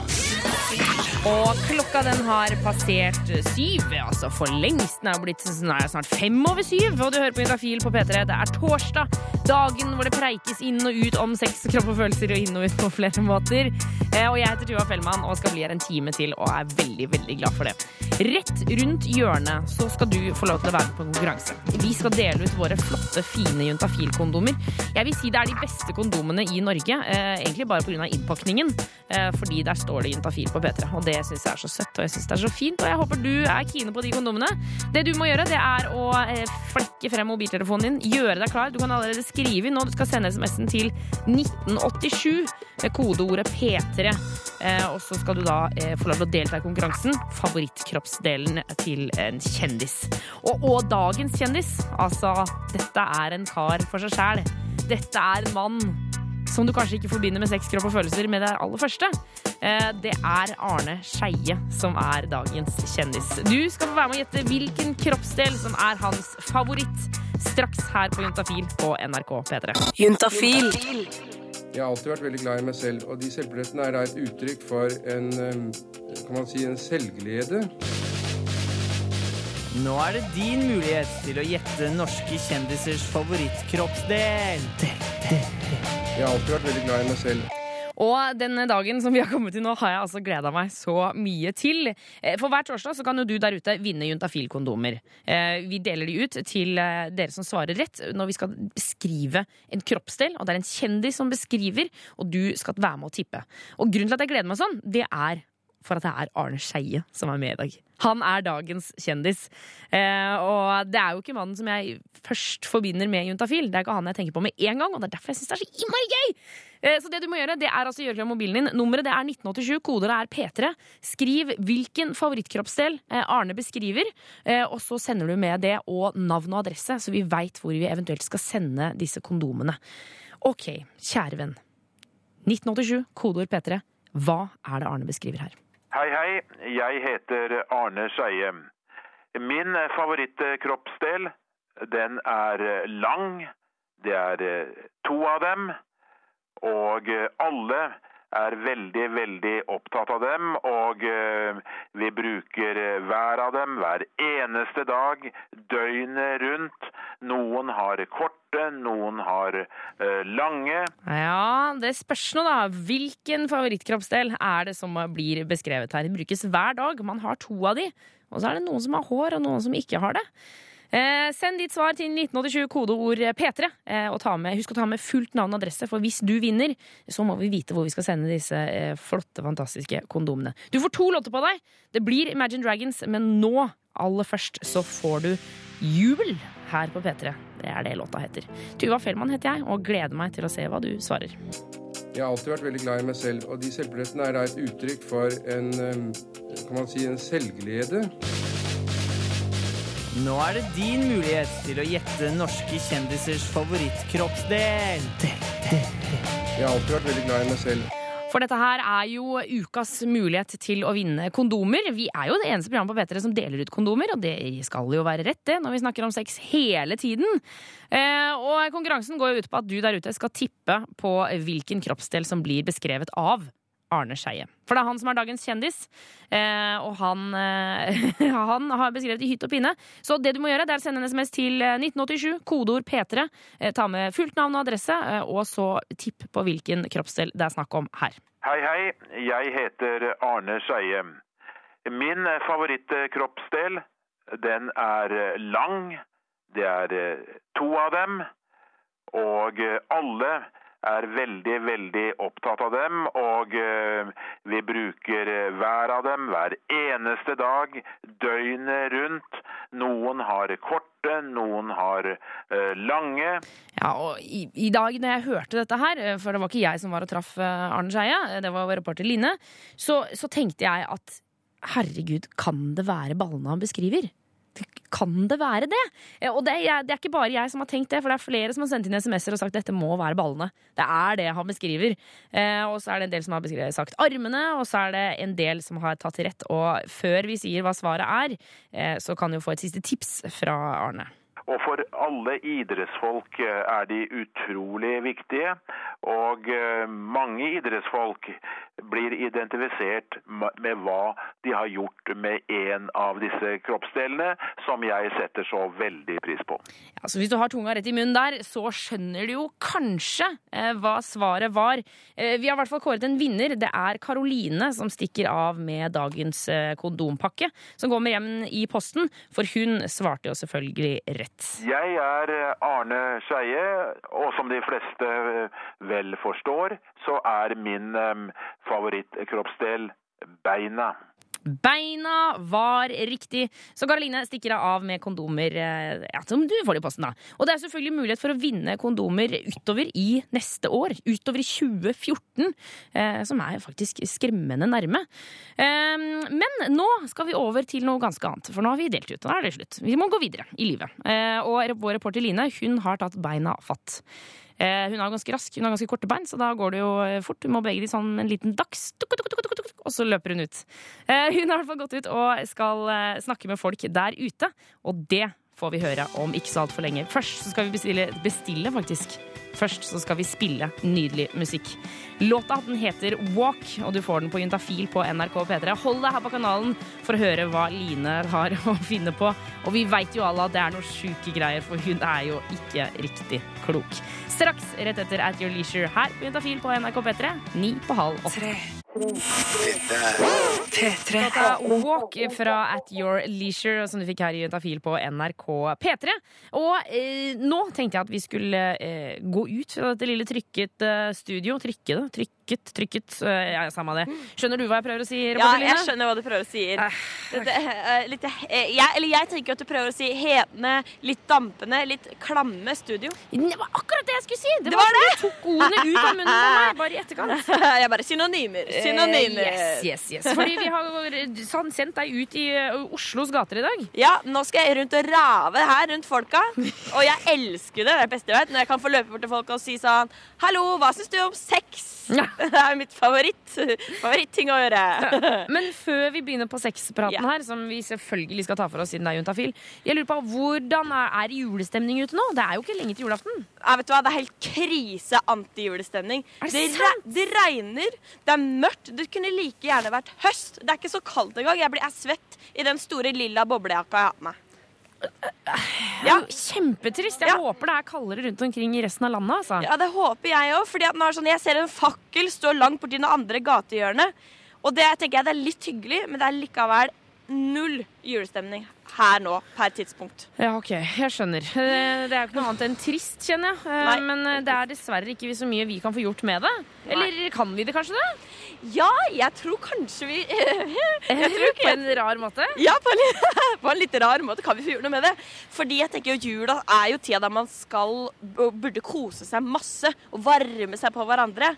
[1.26, 5.00] Og klokka den har passert syv, altså for lengst.
[5.02, 8.22] Den er blitt er snart fem over syv, og du hører på Juntafil på P3.
[8.28, 12.34] Det er torsdag, dagen hvor det preikes inn og ut om sex, kropp og følelser,
[12.36, 13.72] og inn og ut på flere måter.
[14.14, 16.70] Eh, Og jeg heter Tuva Fellmann og skal bli her en time til, og er
[16.78, 17.74] veldig, veldig glad for det.
[18.18, 21.58] Rett rundt hjørnet så skal du få lov til å være med på en konkurranse.
[21.82, 24.56] Vi skal dele ut våre flotte, fine Juntafil-kondomer.
[24.94, 28.08] Jeg vil si det er de beste kondomene i Norge, eh, egentlig bare pga.
[28.08, 28.72] innpakningen,
[29.10, 30.94] eh, fordi der står det Juntafil på P3.
[30.94, 32.90] Og det syns jeg er så søtt, og jeg syns det er så fint, og
[32.90, 34.48] jeg håper du er kine på de kondomene.
[34.94, 38.72] Det du må gjøre, det er å eh, flekke frem mobiltelefonen din, gjøre deg klar.
[38.74, 40.92] Du kan allerede skrive inn nå, du skal sende SMS-en til
[41.26, 42.44] 1987
[42.82, 44.12] med kodeordet P3.
[44.58, 47.16] Eh, og så skal du da eh, få lov til å delta i konkurransen.
[47.38, 50.00] Favorittkroppsdelen til en kjendis.
[50.44, 51.76] Og, og dagens kjendis.
[51.98, 52.34] Altså,
[52.74, 54.44] dette er en kar for seg sjæl.
[54.88, 55.82] Dette er en mann
[56.50, 59.08] som du kanskje ikke forbinder med sex, kropp og følelser med det aller første.
[59.60, 63.28] Eh, Det er Arne Skeie som er dagens kjendis.
[63.48, 67.08] Du skal få være med å gjette hvilken kroppsdel som er hans favoritt.
[67.38, 69.74] Straks her på Juntafil på NRK P3.
[69.98, 70.72] Juntafil.
[71.74, 74.16] Jeg har alltid vært veldig glad i meg selv, og de selvbillettene er da et
[74.24, 75.28] uttrykk for en,
[76.24, 77.60] kan man si, en selvglede.
[79.78, 84.64] Nå er det din mulighet til å gjette norske kjendisers favorittkroppsdel.
[85.28, 87.54] Jeg har alltid vært veldig glad i meg selv.
[87.98, 90.94] Og denne dagen som vi har kommet til nå, har jeg altså gleda meg så
[91.18, 91.90] mye til.
[91.90, 95.00] Eh, For hver torsdag så kan jo du der ute vinne Juntafil-kondomer.
[95.26, 99.42] Eh, Vi deler de ut til eh, dere som svarer rett når vi skal beskrive
[99.74, 100.38] en kroppsdel.
[100.38, 103.42] Og det er en kjendis som beskriver, og du skal være med å tippe.
[103.78, 105.42] Og grunnen til at jeg gleder meg sånn, det er
[105.84, 107.76] for at det er Arne Skeie som er med i dag.
[108.04, 109.48] Han er dagens kjendis.
[109.90, 113.70] Eh, og det er jo ikke mannen som jeg først forbinder med Juntafil.
[113.72, 115.40] Det er ikke han jeg tenker på med en gang, og det er derfor jeg
[115.40, 116.34] syns det er så innmari gøy!
[116.78, 118.70] Eh, så det du må gjøre, det er altså gjøre klar mobilen din.
[118.78, 120.72] Nummeret det er 1987, kodet er P3.
[121.10, 124.10] Skriv hvilken favorittkroppsdel eh, Arne beskriver,
[124.44, 127.74] eh, og så sender du med det og navn og adresse, så vi veit hvor
[127.74, 129.74] vi eventuelt skal sende disse kondomene.
[130.46, 130.70] Ok,
[131.02, 131.56] kjære venn.
[132.46, 133.82] 1987, kodeord P3.
[134.18, 135.56] Hva er det Arne beskriver her?
[135.88, 136.40] Hei, hei.
[136.76, 138.50] Jeg heter Arne Skeie.
[139.40, 141.30] Min favorittkroppsdel,
[141.92, 143.46] den er lang.
[144.04, 144.66] Det er
[145.08, 145.70] to av dem.
[146.60, 147.08] Og
[147.40, 147.80] alle
[148.36, 150.56] er veldig, veldig opptatt av dem.
[150.68, 151.60] Og eh,
[152.00, 155.24] vi bruker hver av dem hver eneste dag,
[155.72, 156.90] døgnet rundt.
[157.28, 160.84] Noen har korte, noen har eh, lange.
[161.08, 162.60] Ja, det spørs nå, da.
[162.68, 166.06] Hvilken favorittkroppsdel er det som blir beskrevet her?
[166.06, 167.04] Det brukes hver dag.
[167.04, 167.90] Man har to av de.
[168.28, 170.26] Og så er det noen som har hår, og noen som ikke har det.
[170.88, 173.68] Eh, send ditt svar til 1987, kodeord P3.
[173.84, 176.72] Eh, og med, husk å ta med fullt navn og adresse, for hvis du vinner,
[177.08, 180.54] så må vi vite hvor vi skal sende disse eh, flotte, fantastiske kondomene.
[180.72, 181.60] Du får to låter på deg.
[181.92, 183.68] Det blir Imagine Dragons, men nå,
[183.98, 185.32] aller først, så får du
[185.84, 186.32] Jubel
[186.72, 187.34] her på P3.
[187.60, 188.46] Det er det låta heter.
[188.80, 191.34] Tuva Fellmann heter jeg, og gleder meg til å se hva du svarer.
[192.14, 194.62] Jeg har alltid vært veldig glad i meg selv, og de selvbillettene er da et
[194.64, 198.06] uttrykk for en, eh, kan man si, en selvglede.
[200.18, 205.04] Nå er det din mulighet til å gjette norske kjendisers favorittkroppsdel.
[205.68, 207.92] Jeg har alltid vært veldig glad i meg selv.
[208.32, 211.92] For dette her er jo ukas mulighet til å vinne kondomer.
[211.94, 214.34] Vi er jo det eneste programmet på P3 som deler ut kondomer, og det
[214.66, 217.38] skal jo være rett, det, når vi snakker om sex hele tiden.
[217.86, 221.14] Eh, og konkurransen går jo ut på at du der ute skal tippe på
[221.46, 223.46] hvilken kroppsdel som blir beskrevet av
[223.94, 224.46] Arne Skeie.
[224.68, 225.78] For det er han som er dagens kjendis,
[226.34, 228.00] eh, og han, eh,
[228.52, 229.72] han har beskrevet i hytt og pinne.
[230.04, 232.86] Så det du må gjøre, det er å sende en SMS til eh, 1987, kodeord
[232.88, 233.28] P3.
[233.60, 237.48] Eh, ta med fullt navn og adresse, eh, og så tipp på hvilken kroppsdel det
[237.48, 238.18] er snakk om her.
[238.44, 238.82] Hei, hei.
[239.24, 241.02] Jeg heter Arne Skeie.
[241.88, 243.80] Min favorittkroppsdel,
[244.44, 245.96] den er lang.
[246.54, 246.92] Det er
[247.56, 248.20] to av dem.
[249.16, 249.60] Og
[249.96, 250.32] alle
[250.86, 253.06] er veldig, veldig opptatt av dem.
[253.18, 254.10] Og eh,
[254.50, 257.78] vi bruker hver av dem hver eneste dag,
[258.22, 259.40] døgnet rundt.
[259.78, 263.38] Noen har korte, noen har eh, lange.
[263.78, 266.64] Ja, og i, i dag når jeg hørte dette her, eh, for det var ikke
[266.64, 269.34] jeg som var og traff eh, Arne Skeie, det var reporter Line,
[269.76, 271.20] så, så tenkte jeg at
[271.74, 274.08] herregud, kan det være ballene han beskriver?
[274.94, 275.80] Kan det være det?
[276.20, 278.16] Eh, Og det er, det er ikke bare jeg som har tenkt det, for det
[278.16, 280.48] er flere som har sendt inn SMS-er og sagt dette må være ballene.
[280.78, 281.96] Det er det han beskriver.
[282.32, 285.06] Eh, og så er det en del som har sagt armene, og så er det
[285.26, 286.48] en del som har tatt til rett.
[286.48, 288.38] Og før vi sier hva svaret er,
[288.72, 290.56] eh, så kan vi jo få et siste tips fra
[290.88, 291.10] Arne.
[291.48, 295.54] Og for alle idrettsfolk eh, er de utrolig viktige.
[296.08, 298.28] Og eh, mange idrettsfolk
[298.92, 304.36] blir identifisert med hva de har gjort med en av disse kroppsdelene,
[304.68, 306.60] som jeg setter så veldig pris på.
[307.00, 310.28] Ja, så Hvis du har tunga rett i munnen der, så skjønner du jo kanskje
[310.52, 311.82] eh, hva svaret var.
[312.18, 313.56] Vi har i hvert fall kåret en vinner.
[313.58, 316.44] Det er Karoline som stikker av med dagens
[316.78, 321.37] kondompakke, som kommer hjem i posten, for hun svarte jo selvfølgelig rett.
[321.38, 323.66] Jeg er eh, Arne Skeie,
[324.10, 326.74] og som de fleste eh, vel forstår,
[327.04, 328.24] så er min eh,
[328.66, 329.90] favorittkroppsdel
[330.42, 330.88] beina.
[331.44, 336.82] Beina var riktig, så Karoline stikker av med kondomer eh, ja, som du får i
[336.84, 337.06] posten.
[337.06, 337.12] da.
[337.38, 340.96] Og det er selvfølgelig mulighet for å vinne kondomer utover i neste år.
[341.08, 342.52] Utover i 2014,
[342.92, 345.04] eh, som er faktisk skremmende nærme.
[345.56, 349.10] Eh, men nå skal vi over til noe ganske annet, for nå har vi delt
[349.12, 349.22] ut.
[349.24, 349.80] Da er det slutt.
[349.84, 350.92] Vi må gå videre i livet.
[351.04, 354.00] Eh, og vår reporter Line hun har tatt beina fatt.
[354.58, 356.92] Eh, hun er ganske rask, hun har ganske korte bein, så da går det jo
[357.04, 357.42] eh, fort.
[357.46, 360.62] Hun må bevege de sånn en liten dags, og så løper hun ut.
[361.06, 362.88] Eh, hun har i hvert fall gått ut og skal
[363.24, 364.50] snakke med folk der ute,
[364.82, 365.28] og det
[365.58, 367.06] får vi høre om ikke så altfor lenge.
[367.10, 369.18] Først så skal vi bestille, bestille faktisk.
[369.58, 371.66] Først så skal vi spille nydelig musikk.
[372.22, 375.74] Låta den heter Walk, og du får den på Juntafil på NRK P3.
[375.82, 379.32] Hold deg her på kanalen for å høre hva Line har å finne på.
[379.66, 382.42] Og vi veit jo alle at det er noe sjuke greier, for hun er jo
[382.54, 384.02] ikke riktig klok.
[384.38, 388.28] Straks rett etter At Your Leisure her på Juntafil på NRK P3, ni på halv
[388.28, 388.52] åtte.
[388.88, 390.88] P3.
[391.12, 395.44] Dette er Walk fra At Your Leisure, som du fikk her i Juntafil på NRK
[395.82, 396.14] P3.
[396.56, 400.80] Og eh, nå tenkte jeg at vi skulle eh, gå ut fra dette lille trykket
[400.88, 401.58] eh, studio.
[401.60, 402.06] Trykke det.
[402.16, 403.18] Trykket, trykket.
[403.28, 404.06] Eh, ja, samme det.
[404.40, 405.20] Skjønner du hva jeg prøver å si?
[405.36, 406.64] Ja, jeg skjønner hva du prøver å si.
[406.78, 408.40] Dette, eh, litt, eh,
[408.72, 413.12] jeg, eller jeg tenker at du prøver å si hetende, litt dampende, litt klamme studio.
[413.36, 414.52] Det var akkurat det jeg skulle si!
[414.64, 415.04] Det, Det var var det!
[415.12, 417.36] du tok ordene ut av munnen på meg, bare i etterkant.
[417.84, 418.64] jeg bare synonymer.
[418.84, 419.48] Synonymer.
[419.48, 420.30] Eh, yes, yes, yes.
[420.38, 420.88] Fordi vi har
[421.48, 423.84] sånn, sendt deg ut i eh, Oslos gater i dag.
[423.98, 426.42] Ja, nå skal jeg rundt og rave her rundt folka.
[426.58, 427.88] Og jeg elsker det.
[427.88, 428.50] Det er det beste jeg vet.
[428.52, 430.10] Når jeg kan få løpe bort til folk og si sånn
[430.42, 431.86] Hallo, hva syns du om sex?
[432.08, 433.54] Det er mitt favoritt.
[434.00, 434.82] Favoritting å gjøre.
[435.52, 439.08] Men før vi begynner på sexpraten her, som vi selvfølgelig skal ta for oss siden
[439.08, 439.52] det er juntafil,
[439.84, 442.24] jeg lurer på hvordan er, er julestemning ute nå?
[442.36, 443.44] Det er jo ikke lenge til julaften.
[443.58, 444.00] Ja, vet du hva?
[444.04, 446.24] Det er helt krise antijulestemning.
[446.42, 448.92] Det Det, re det regner, det er mørkt.
[448.96, 450.60] Det kunne like gjerne vært høst.
[450.62, 451.58] Det er ikke så kaldt engang.
[451.58, 454.44] Jeg blir svett i den store lilla boblejakka jeg har på meg.
[456.06, 456.16] Ja.
[456.26, 457.22] Kjempetrist.
[457.22, 459.36] Jeg håper det er kaldere rundt omkring i resten av landet.
[459.42, 459.60] Altså.
[459.66, 460.74] Ja, det håper jeg òg.
[460.82, 464.26] Er sånn, jeg ser en fakkel stå langt borti det andre gatehjørnet.
[464.66, 466.90] Og det tenker jeg det er litt hyggelig, men det er likevel
[467.28, 468.62] null julestemning
[468.96, 470.26] her nå per tidspunkt.
[470.40, 470.70] Ja, ok.
[470.72, 471.44] Jeg skjønner.
[471.44, 473.60] Eh, Det er jo ikke noe annet enn trist, kjenner jeg.
[473.68, 473.96] Eh, Nei.
[474.08, 476.52] Men eh, det er dessverre ikke så mye vi kan få gjort med det.
[476.88, 478.06] Eller kan vi det kanskje det?
[478.74, 482.46] Ja, jeg tror kanskje vi jeg tror På en rar måte?
[482.58, 483.04] Ja, på en,
[483.62, 485.12] på en litt rar måte kan vi få gjort noe med det.
[485.54, 489.44] Fordi jeg tenker jo jula er jo tida der man skal og burde kose seg
[489.44, 491.52] masse og varme seg på hverandre.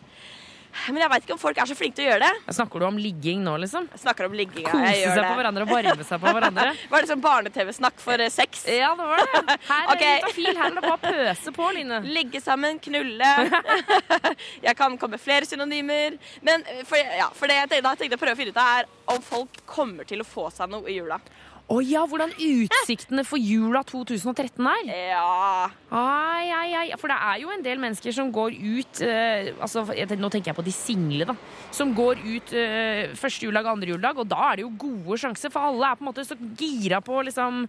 [0.89, 2.55] Men jeg veit ikke om folk er så flinke til å gjøre det.
[2.57, 3.89] Snakker du om ligging nå, liksom?
[3.95, 4.65] Jeg snakker om ligging.
[4.67, 5.25] ja, Kose seg det.
[5.29, 6.67] på hverandre og varme seg på hverandre?
[6.93, 8.65] Var det sånn barne-TV-snakk for eh, sex?
[8.71, 9.57] Ja, det var det.
[9.69, 10.05] Her Ok.
[10.07, 10.51] er Juntafil.
[10.57, 12.01] Her er det bare å pøse på, Line.
[12.17, 13.33] Ligge sammen, knulle.
[14.63, 16.17] jeg kan komme med flere synonymer.
[16.47, 18.55] Men eh, for, ja, for det jeg tenkte, da tenkte jeg å prøve å finne
[18.55, 21.19] ut av, er om folk kommer til å få seg noe i jula.
[21.71, 24.89] Å ja, hvordan utsiktene for jula 2013 er?
[25.13, 25.69] Ja.
[25.95, 26.87] Ai, ai, ai.
[26.99, 30.51] For det er jo en del mennesker som går ut eh, altså, jeg Nå tenker
[30.51, 31.37] jeg på de single, da.
[31.75, 35.55] Som går ut eh, første juledag, andre juledag, og da er det jo gode sjanser,
[35.55, 37.63] for alle er på en måte så gira på liksom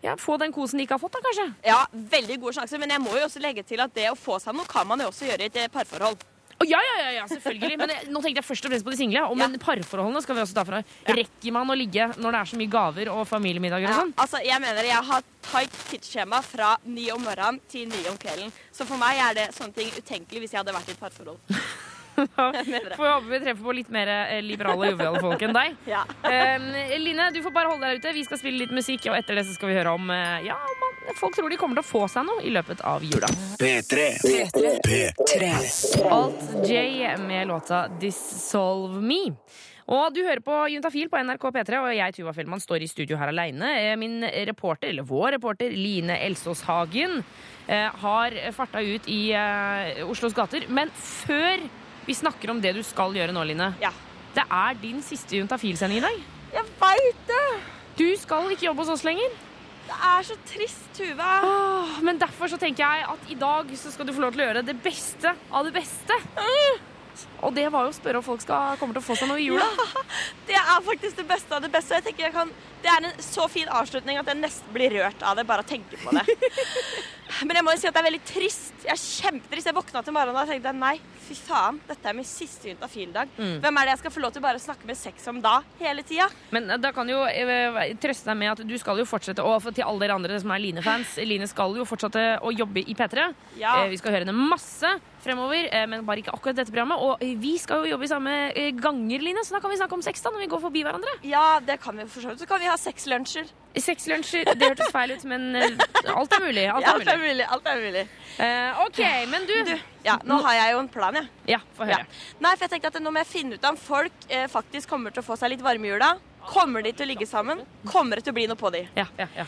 [0.00, 1.50] ja, få den kosen de ikke har fått, da, kanskje.
[1.66, 1.82] Ja,
[2.14, 4.54] veldig gode sjanser, men jeg må jo også legge til at det å få seg
[4.54, 6.22] noe kan man jo også gjøre i et parforhold.
[6.60, 7.76] Å, ja, ja, ja, ja, selvfølgelig.
[7.80, 9.22] Men jeg, nå tenkte jeg først og fremst på de single.
[9.32, 10.82] Og men parforholdene skal vi også ta fra.
[11.08, 14.12] Rekker man å ligge når det er så mye gaver og familiemiddager og sånn?
[14.20, 18.52] altså, jeg mener jeg har tight tidsskjema fra ni om morgenen til ni om kvelden.
[18.76, 21.40] Så for meg er det sånne ting utenkelig hvis jeg hadde vært i et parforhold.
[22.36, 22.52] Da.
[22.96, 25.76] Får vi håpe vi treffer på litt mer eh, liberale og joviale folk enn deg.
[25.94, 26.04] Ja.
[26.24, 26.66] Um,
[27.02, 28.14] Line, du får bare holde deg ute.
[28.14, 30.58] Vi skal spille litt musikk, og etter det så skal vi høre om eh, Ja,
[30.82, 33.30] man, folk tror de kommer til å få seg noe i løpet av jula.
[33.60, 34.06] P3.
[34.86, 35.50] P3.
[36.10, 39.34] Alt J med låta 'Dissolve Me'.
[39.90, 43.16] Og du hører på Juntafil på NRK P3, og jeg, Tuva Fellmann, står i studio
[43.18, 43.96] her aleine.
[43.98, 47.24] Min reporter, eller vår reporter, Line Elsås Hagen,
[47.66, 50.68] eh, har farta ut i eh, Oslos gater.
[50.70, 51.58] Men før
[52.06, 53.72] vi snakker om det du skal gjøre nå, Line.
[54.30, 56.22] Det er din siste Juntafil-sending i dag.
[56.54, 57.44] Jeg veit det!
[57.98, 59.34] Du skal ikke jobbe hos oss lenger.
[59.88, 61.30] Det er så trist, Tuva.
[61.46, 64.44] Åh, men derfor så tenker jeg at i dag så skal du få lov til
[64.44, 66.16] å gjøre det beste av det beste.
[67.44, 69.40] Og det var jo å spørre om folk skal, kommer til å få seg noe
[69.40, 69.66] i jula.
[69.66, 70.04] Ja,
[70.50, 71.96] det er faktisk det beste av det beste.
[71.98, 72.52] Jeg tenker jeg kan,
[72.84, 75.68] det er en så fin avslutning at jeg nesten blir rørt av det bare å
[75.68, 76.24] tenke på det.
[77.46, 78.72] Men jeg må jo si at det er veldig trist.
[78.84, 79.68] Jeg er kjempetrist.
[79.70, 80.94] Jeg våkna til morgenen og tenkte nei,
[81.28, 83.30] fy faen, dette er min siste juntafil-dag.
[83.38, 83.56] Mm.
[83.62, 85.60] Hvem er det jeg skal få lov til bare å snakke med sex om da,
[85.80, 86.26] hele tida?
[86.54, 89.60] Men eh, da kan jo eh, trøste deg med at du skal jo fortsette, og
[89.62, 92.96] for til alle dere andre som er Line-fans, Line skal jo fortsette å jobbe i
[92.98, 93.28] P3.
[93.62, 93.76] Ja.
[93.84, 96.98] Eh, Vi skal høre henne masse fremover, eh, men bare ikke akkurat dette programmet.
[97.04, 98.36] Og vi skal jo jobbe i samme
[98.80, 101.14] ganger, Line, så da kan vi snakke om sex da, når vi går forbi hverandre.
[101.28, 102.42] Ja, det kan vi for så vidt.
[102.42, 103.50] Så kan vi ha sexlunsjer.
[103.78, 105.44] Sexlunsjer, det hørtes feil ut, men
[106.10, 106.64] alt er mulig.
[106.72, 107.46] Alt Ja, er alt er mulig.
[107.54, 108.04] Alt er mulig.
[108.40, 109.00] Uh, OK,
[109.30, 109.54] men du,
[110.06, 111.28] Ja, nå har jeg jo en plan, jeg.
[111.54, 112.06] Ja, få høre.
[112.40, 115.12] Nei, for jeg tenkte at nå må jeg finne ut om folk eh, faktisk kommer
[115.14, 116.14] til å få seg litt varme i jula.
[116.50, 117.60] Kommer de til å ligge sammen?
[117.90, 118.86] Kommer det til å bli noe på de?
[118.96, 119.46] Ja, ja, ja.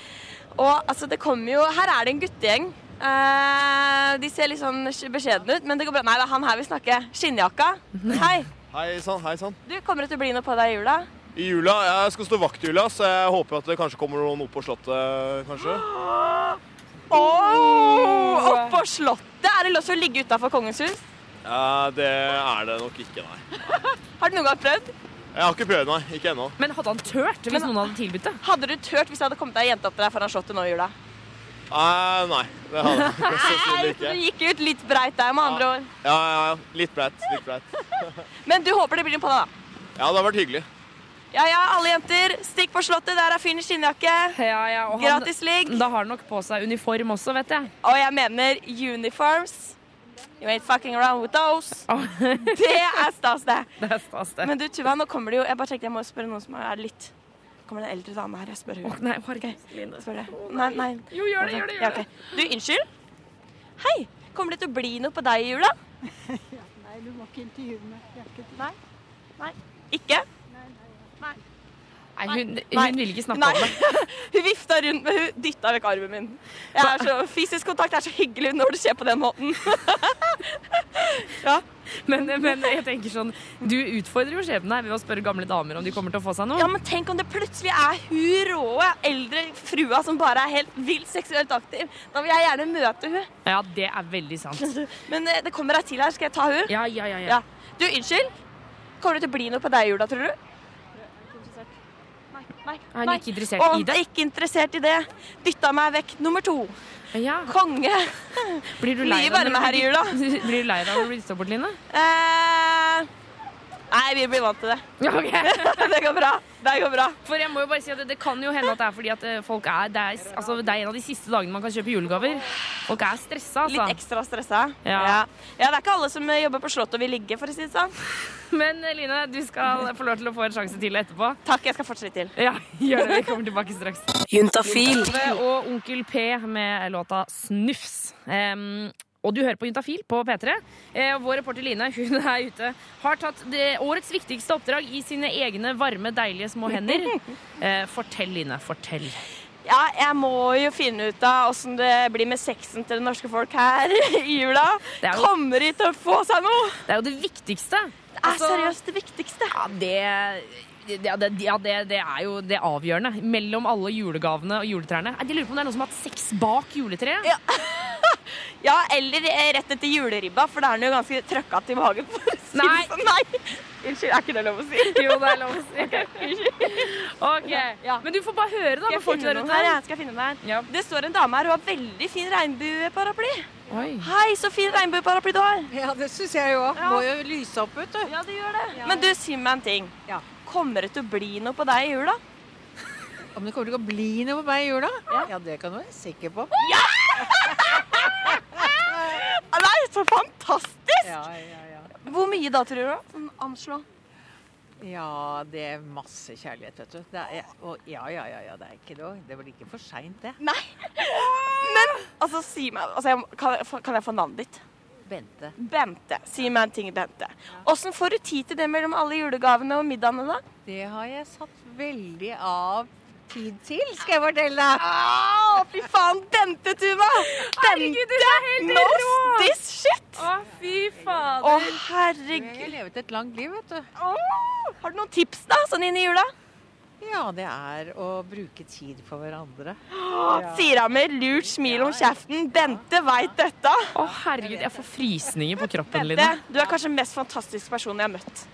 [0.60, 2.72] Og altså, det kommer jo Her er det en guttegjeng.
[3.02, 6.04] Eh, de ser litt sånn beskjedne ut, men det går bra.
[6.06, 7.08] Nei, det er han her vi snakker.
[7.16, 7.72] Skinnjakka.
[8.20, 8.36] Hei.
[8.72, 9.56] Hei sann, hei sann.
[9.68, 11.00] Du, kommer det til å bli noe på deg i jula?
[11.32, 14.20] I jula, Jeg skal stå vakt i jula, så jeg håper at det kanskje kommer
[14.20, 15.76] noen opp på Slottet, kanskje.
[17.12, 19.28] Oh, Oppå Slottet!
[19.52, 21.00] Er det lov til å ligge utafor Kongens hus?
[21.44, 23.60] Ja, Det er det nok ikke, nei.
[24.20, 24.92] Har du noen gang prøvd?
[25.32, 26.00] Jeg har ikke prøvd, nei.
[26.18, 26.46] Ikke ennå.
[26.60, 28.32] Men hadde han tørt hvis Men- noen hadde tilbudt det?
[28.48, 30.64] Hadde du tørt hvis det hadde kommet ei jente opp til deg foran Slottet nå
[30.66, 30.88] i jula?
[31.72, 35.68] Uh, nei, det hadde jeg sannsynlig så du gikk ut litt breit der, med andre
[35.70, 35.86] ord.
[36.04, 36.56] Ja, ja, ja.
[36.76, 37.24] Litt breit.
[37.32, 37.62] Litt breit.
[38.50, 39.78] Men du håper det blir en på deg, da?
[39.96, 40.62] Ja, det har vært hyggelig.
[41.32, 43.16] Ja ja, alle jenter, stikk på Slottet.
[43.16, 44.16] Der er fin skinnjakke.
[44.36, 45.70] Ja, ja, og han- Gratis ligg.
[45.78, 47.70] Da har han nok på seg uniform også, vet jeg.
[47.84, 49.74] Og jeg mener uniforms.
[50.42, 51.86] You ain't fucking around with those.
[52.58, 53.64] Det er stas, det.
[53.80, 54.46] Det er stas, det.
[54.48, 56.54] Men du, Tuva, nå kommer det jo Jeg bare tenkte jeg må spørre noen som
[56.58, 57.12] er litt
[57.68, 58.46] kommer det en eldre dame her.
[58.52, 58.96] Jeg spør hun.
[59.00, 59.54] nei, okay.
[60.02, 60.26] Spør det.
[60.52, 60.90] Nei, nei.
[61.14, 62.04] Jo, gjør det, gjør det, gjør Ja, okay.
[62.36, 62.84] Du, unnskyld?
[63.86, 63.96] Hei.
[64.36, 65.70] Kommer det til å bli noe på deg i jula?
[66.28, 68.04] Nei, du må ikke intervjue meg.
[68.18, 68.72] Jeg er ikke Nei.
[69.40, 69.52] Nei.
[69.96, 70.20] Ikke?
[72.22, 72.86] Nei, hun, Nei.
[72.90, 73.52] hun vil ikke snakke Nei.
[73.56, 74.02] om det.
[74.34, 76.26] hun vifta rundt, men hun dytta vekk armen min.
[77.02, 79.54] Så, fysisk kontakt er så hyggelig når det skjer på den måten.
[82.08, 85.76] Men, men jeg tenker sånn, du utfordrer jo skjebnen her ved å spørre gamle damer
[85.76, 86.56] om de kommer til å få seg noe.
[86.62, 90.78] Ja, men tenk om det plutselig er hun rå eldre frua som bare er helt
[90.86, 91.90] vilt seksuelt aktiv.
[92.14, 93.28] Da vil jeg gjerne møte hun.
[93.44, 94.62] Ja, det er veldig sant.
[95.12, 96.14] Men eh, det kommer ei til her.
[96.16, 96.64] Skal jeg ta hun?
[96.72, 97.42] Ja, ja, ja, ja.
[97.76, 98.40] Du, unnskyld.
[99.02, 100.48] Kommer det til å bli noe på deg i jula, tror du?
[102.66, 103.96] Nei, Er ikke interessert og i det?
[104.04, 104.98] Ikke interessert i det.
[105.44, 106.14] Dytta meg vekk.
[106.22, 106.56] Nummer to.
[107.50, 107.90] Konge.
[109.26, 109.30] I
[109.84, 110.04] jula.
[110.12, 111.72] Blir du lei deg når du blir dytta bort, Line?
[111.92, 113.10] Eh,
[113.92, 114.80] nei, vi blir vant til det.
[115.92, 116.32] det går bra.
[116.62, 117.06] Det går bra.
[117.26, 118.94] For jeg må jo bare si at det, det kan jo hende at det er
[118.96, 121.54] fordi at eh, folk er det, er altså, det er en av de siste dagene
[121.54, 122.38] man kan kjøpe julegaver.
[122.86, 123.78] Folk er stressa, altså.
[123.80, 124.62] Litt ekstra stressa.
[124.86, 125.00] Ja.
[125.02, 125.18] Ja.
[125.58, 127.56] ja, det er ikke alle som eh, jobber på Slottet og vil ligge, for å
[127.56, 127.98] si det sånn.
[128.62, 131.32] Men eh, Line, du skal få lov til å få en sjanse til etterpå.
[131.48, 132.34] Takk, jeg skal fortsette til.
[132.38, 133.22] Ja, gjør det.
[133.22, 134.04] Vi kommer tilbake straks.
[134.30, 135.02] Juntafil.
[135.38, 138.12] Og Onkel P med låta Snufs.
[138.30, 138.92] Em,
[139.22, 140.56] og du hører på Juntafil på P3.
[140.94, 142.72] Eh, vår reporter Line hun er ute.
[143.04, 147.06] Har tatt det, årets viktigste oppdrag i sine egne varme, deilige små hender.
[147.62, 148.56] Eh, fortell, Line.
[148.58, 149.04] Fortell.
[149.62, 153.28] Ja, jeg må jo finne ut av åssen det blir med sexen til det norske
[153.30, 154.64] folk her i jula.
[155.04, 156.64] jo- Kommer de til å få seg noe?
[156.88, 157.78] Det er jo det viktigste.
[158.16, 159.46] Det er seriøst det viktigste.
[159.54, 159.94] Ja, det
[160.88, 163.22] ja, det, ja det, det er jo det avgjørende.
[163.22, 165.16] Mellom alle julegavene og juletrærne.
[165.20, 167.30] Jeg lurer på om det er noen som har hatt sex bak juletreet.
[168.62, 172.06] Ja, eller eh, rett etter juleribba, for da er den jo ganske trøkka til magen.
[172.06, 172.82] for å si Nei.
[173.08, 173.22] Nei.
[173.82, 174.82] Unnskyld, er ikke det lov å si?
[175.02, 175.86] Jo, det er lov å si.
[177.32, 177.50] Ok,
[178.04, 179.56] Men du får bare høre da Skal med folk finne der ute.
[179.56, 179.66] her?
[179.66, 180.70] Jeg skal finne den her.
[180.76, 183.32] Det står en dame her, hun har veldig fin regnbueparaply.
[183.72, 185.64] Hei, så fin regnbueparaply du har.
[185.74, 186.62] Ja, det syns jeg jo.
[186.82, 188.02] Må jo lyse opp, vet du.
[188.12, 188.68] Ja, det gjør det.
[188.86, 189.90] Men du, si meg en ting.
[190.52, 192.14] Kommer det til å bli noe på deg i jula?
[193.32, 194.90] Om det kommer til å bli noe på meg i jula?
[195.30, 196.44] Ja, det kan du være sikker på.
[199.52, 201.08] Det er så fantastisk!
[201.08, 201.80] Ja, ja, ja.
[202.12, 203.10] Hvor mye da, tror du?
[203.14, 203.80] Sånn anslå.
[204.82, 207.00] Ja, det er masse kjærlighet, vet du.
[207.12, 209.82] Det er, og ja, ja, ja, ja, det er ikke noe Det blir ikke for
[209.82, 210.34] seint, det.
[210.42, 210.58] Nei.
[211.76, 214.60] Men altså, si meg altså, kan, jeg kan jeg få navnet ditt?
[215.12, 215.52] Bente.
[215.76, 216.18] Bente.
[216.32, 217.28] Si meg en ting, Bente.
[217.68, 220.40] Åssen får du tid til det mellom alle julegavene og middagene, da?
[220.66, 222.88] Det har jeg satt veldig av
[223.32, 224.82] tid til, skal jeg fortelle deg.
[224.88, 227.08] Å, fy faen, Bente, Tuva!
[227.62, 229.06] Herregud, du er helt knows
[229.40, 230.20] this shit!
[230.20, 231.46] Å, fy fader.
[231.48, 232.58] Å, Jeg herregud.
[232.60, 233.80] har levet et langt liv, vet du.
[234.82, 236.24] Har du noen tips, da, sånn inn i jula?
[237.10, 239.74] Ja, det er å bruke tid for hverandre.
[239.92, 240.54] Ja.
[240.56, 242.46] Sier hun med lurt smil om kjeften.
[242.54, 243.72] Bente veit dette.
[243.98, 246.40] Å, herregud, jeg får frysninger på kroppen, Bente, Line.
[246.48, 248.44] du er kanskje den mest fantastiske personen jeg har møtt.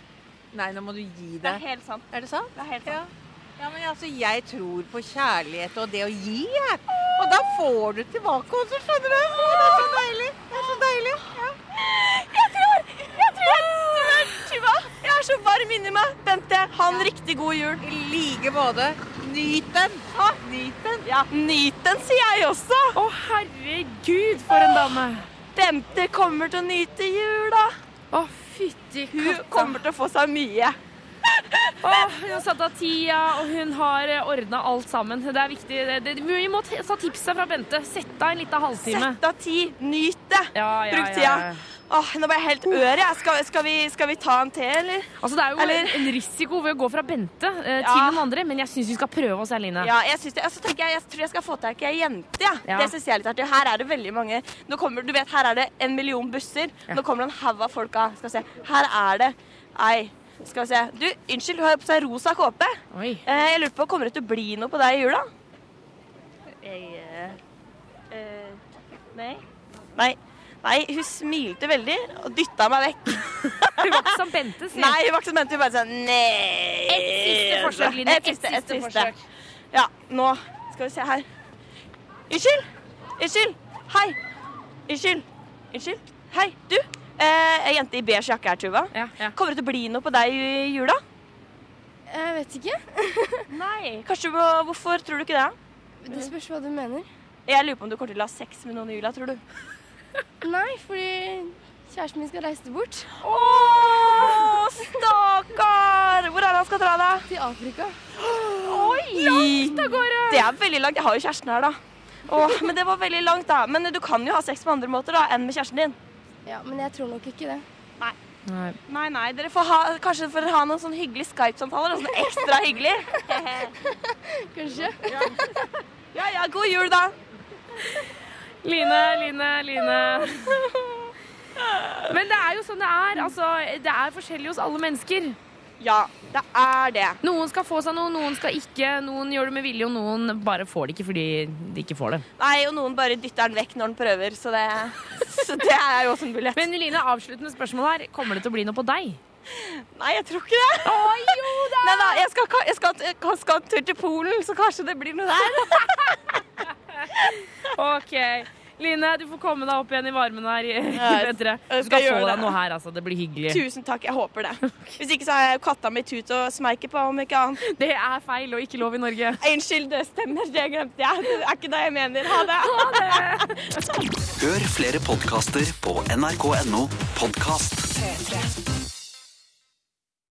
[0.59, 1.66] Nei, nå må du gi Det er deg.
[1.68, 2.05] helt sant.
[2.12, 2.51] Er det sant?
[2.57, 3.16] Det er helt sant.
[3.59, 6.78] Ja, men altså, jeg tror på kjærlighet og det å gi, jeg.
[7.18, 9.18] Og da får du tilbake også, skjønner du.
[9.18, 10.28] Det er så deilig.
[10.53, 11.14] Det er så deilig.
[11.38, 11.49] Ja.
[12.38, 12.76] Jeg tror
[13.18, 13.64] Jeg tror jeg
[15.19, 16.16] er så varm inni meg.
[16.27, 17.81] Bente, ha en riktig god jul.
[17.89, 18.89] I like måte.
[19.33, 19.97] Nyt den.
[20.16, 21.03] Ha, nyt den.
[21.09, 22.79] Ja, nyt den, sier jeg også.
[22.99, 25.07] Å, herregud, for en dame.
[25.59, 27.64] Bente kommer til å nyte jula.
[28.14, 28.25] Å,
[28.57, 29.49] fytti Hun katta.
[29.53, 30.71] kommer til å få seg mye.
[31.83, 35.23] Åh, hun har satt av tida, og hun har ordna alt sammen.
[35.23, 35.81] Det er viktig.
[36.05, 37.81] Det, vi må ta tipset fra Bente.
[37.87, 39.12] Sett av en liten halvtime.
[39.14, 39.75] Sett av tid.
[39.81, 40.45] Nyt det.
[40.59, 41.27] Ja, ja, Bruk tida.
[41.27, 41.53] ja.
[41.89, 43.16] Åh, nå ble jeg helt ør, jeg.
[43.16, 45.07] Skal, skal, vi, skal vi ta en te, eller?
[45.23, 48.19] Altså, det er jo Eller- en risiko ved å gå fra Bente eh, til noen
[48.27, 49.87] andre, men jeg syns vi skal prøve oss, Eline.
[49.89, 51.95] Ja, jeg, synes det, altså, tenker jeg, jeg tror jeg skal få tak i ei
[52.03, 52.43] jente.
[52.45, 52.53] Ja.
[52.69, 52.83] Ja.
[52.83, 53.49] Det synes jeg er litt artig.
[53.55, 56.69] Her er det veldig mange Nå kommer, du vet, Her er det en million busser.
[56.93, 58.21] Nå kommer det en haug av folk av.
[58.21, 58.45] Skal vi se.
[58.69, 59.31] Her er det
[59.89, 60.11] ei
[60.47, 60.82] Skal vi se.
[61.01, 62.68] Du, unnskyld, du har på seg rosa kåpe.
[62.99, 63.12] Oi.
[63.26, 65.20] Eh, jeg lurer på, Kommer det til å bli noe på deg i jula?
[66.62, 67.30] Jeg eh,
[68.14, 68.78] eh,
[69.18, 69.34] Nei.
[69.99, 70.12] Nei.
[70.59, 73.11] Nei, hun smilte veldig og dytta meg vekk.
[73.78, 75.55] Hun var ikke som Bente, sier Nei, hun var ikke som Bente.
[75.55, 76.89] Hun bare sånn Nei.
[76.91, 78.16] Et siste forsøk, Line.
[78.18, 79.22] Et siste, et siste forsøk.
[79.70, 80.32] Ja, nå
[80.72, 81.22] skal vi se her.
[82.26, 82.66] Unnskyld?
[83.20, 83.55] Unnskyld.
[83.95, 84.07] Hei.
[84.89, 85.22] Unnskyld.
[85.70, 86.12] Unnskyld.
[86.34, 86.97] Hei, du.
[87.19, 88.85] Eh, ei jente i beige jakke her, Tuva.
[89.35, 90.95] Kommer det til å bli noe på deg i jula?
[92.09, 92.77] Jeg vet ikke.
[93.62, 93.97] Nei.
[94.09, 95.49] Kanskje Hvorfor tror du ikke det?
[96.09, 97.03] Det spørs hva du mener.
[97.49, 99.33] Jeg lurer på om du kommer til å ha sex med noen i jula, tror
[99.33, 99.35] du?
[100.55, 101.11] Nei, fordi
[101.91, 103.03] kjæresten min skal reise bort.
[103.27, 103.37] Å,
[104.79, 106.29] stakkar!
[106.31, 107.12] Hvor er det han skal dra, da?
[107.29, 107.89] Til Afrika.
[108.79, 109.27] Oi!
[109.27, 110.25] Langt av gårde!
[110.33, 111.01] Det er veldig langt.
[111.01, 111.75] Jeg har jo kjæresten her, da.
[112.29, 113.64] Åh, men det var veldig langt, da.
[113.66, 115.97] Men du kan jo ha sex på andre måter da, enn med kjæresten din.
[116.49, 117.61] Ja, men jeg tror nok ikke det.
[118.01, 118.14] Nei.
[118.88, 121.96] Nei, nei, dere får ha, kanskje dere får ha noen sånn hyggelige Skype-samtaler.
[121.99, 122.94] og Sånn ekstra hyggelig.
[124.57, 124.88] Kanskje.
[126.16, 127.03] Ja, ja, god jul, da.
[128.64, 129.99] Line, Line, Line.
[132.14, 133.20] Men det er jo sånn det er.
[133.26, 133.51] Altså,
[133.84, 135.28] det er forskjellig hos alle mennesker.
[135.85, 135.99] Ja,
[136.33, 137.07] det er det.
[137.26, 138.97] Noen skal få seg noe, noen skal ikke.
[139.05, 142.16] Noen gjør det med vilje, og noen bare får det ikke fordi de ikke får
[142.16, 142.20] det.
[142.41, 144.66] Nei, og noen bare dytter den vekk når den prøver, så det,
[145.37, 146.59] så det er jo også en mulighet.
[146.59, 148.07] Men Line, avsluttende spørsmål her.
[148.14, 149.14] Kommer det til å bli noe på deg?
[149.99, 150.91] Nei, jeg tror ikke det.
[150.91, 150.97] Å,
[151.31, 151.85] jo da!
[151.87, 154.99] Nei da, jeg skal, jeg skal, jeg skal en tur til Polen, så kanskje det
[155.01, 156.43] blir noe der.
[157.95, 158.14] OK.
[158.79, 160.66] Line, du får komme deg opp igjen i varmen her.
[160.68, 161.55] i Ja, jeg Petre.
[161.66, 162.93] skal Du skal få deg noe her, altså.
[162.95, 163.51] Det blir hyggelig.
[163.57, 164.70] Tusen takk, jeg håper det.
[165.01, 167.66] Hvis ikke så har jeg katta mi tut og smerke på, om ikke annet.
[167.81, 169.35] Det er feil og ikke lov i Norge.
[169.53, 170.47] Unnskyld, det stemmer.
[170.55, 171.26] Det glemte jeg.
[171.26, 172.33] Det er ikke det jeg mener.
[172.33, 172.61] Ha det.
[174.39, 176.87] Hør flere podkaster på nrk.no
[177.18, 177.81] podkast.
[177.99, 178.78] P3.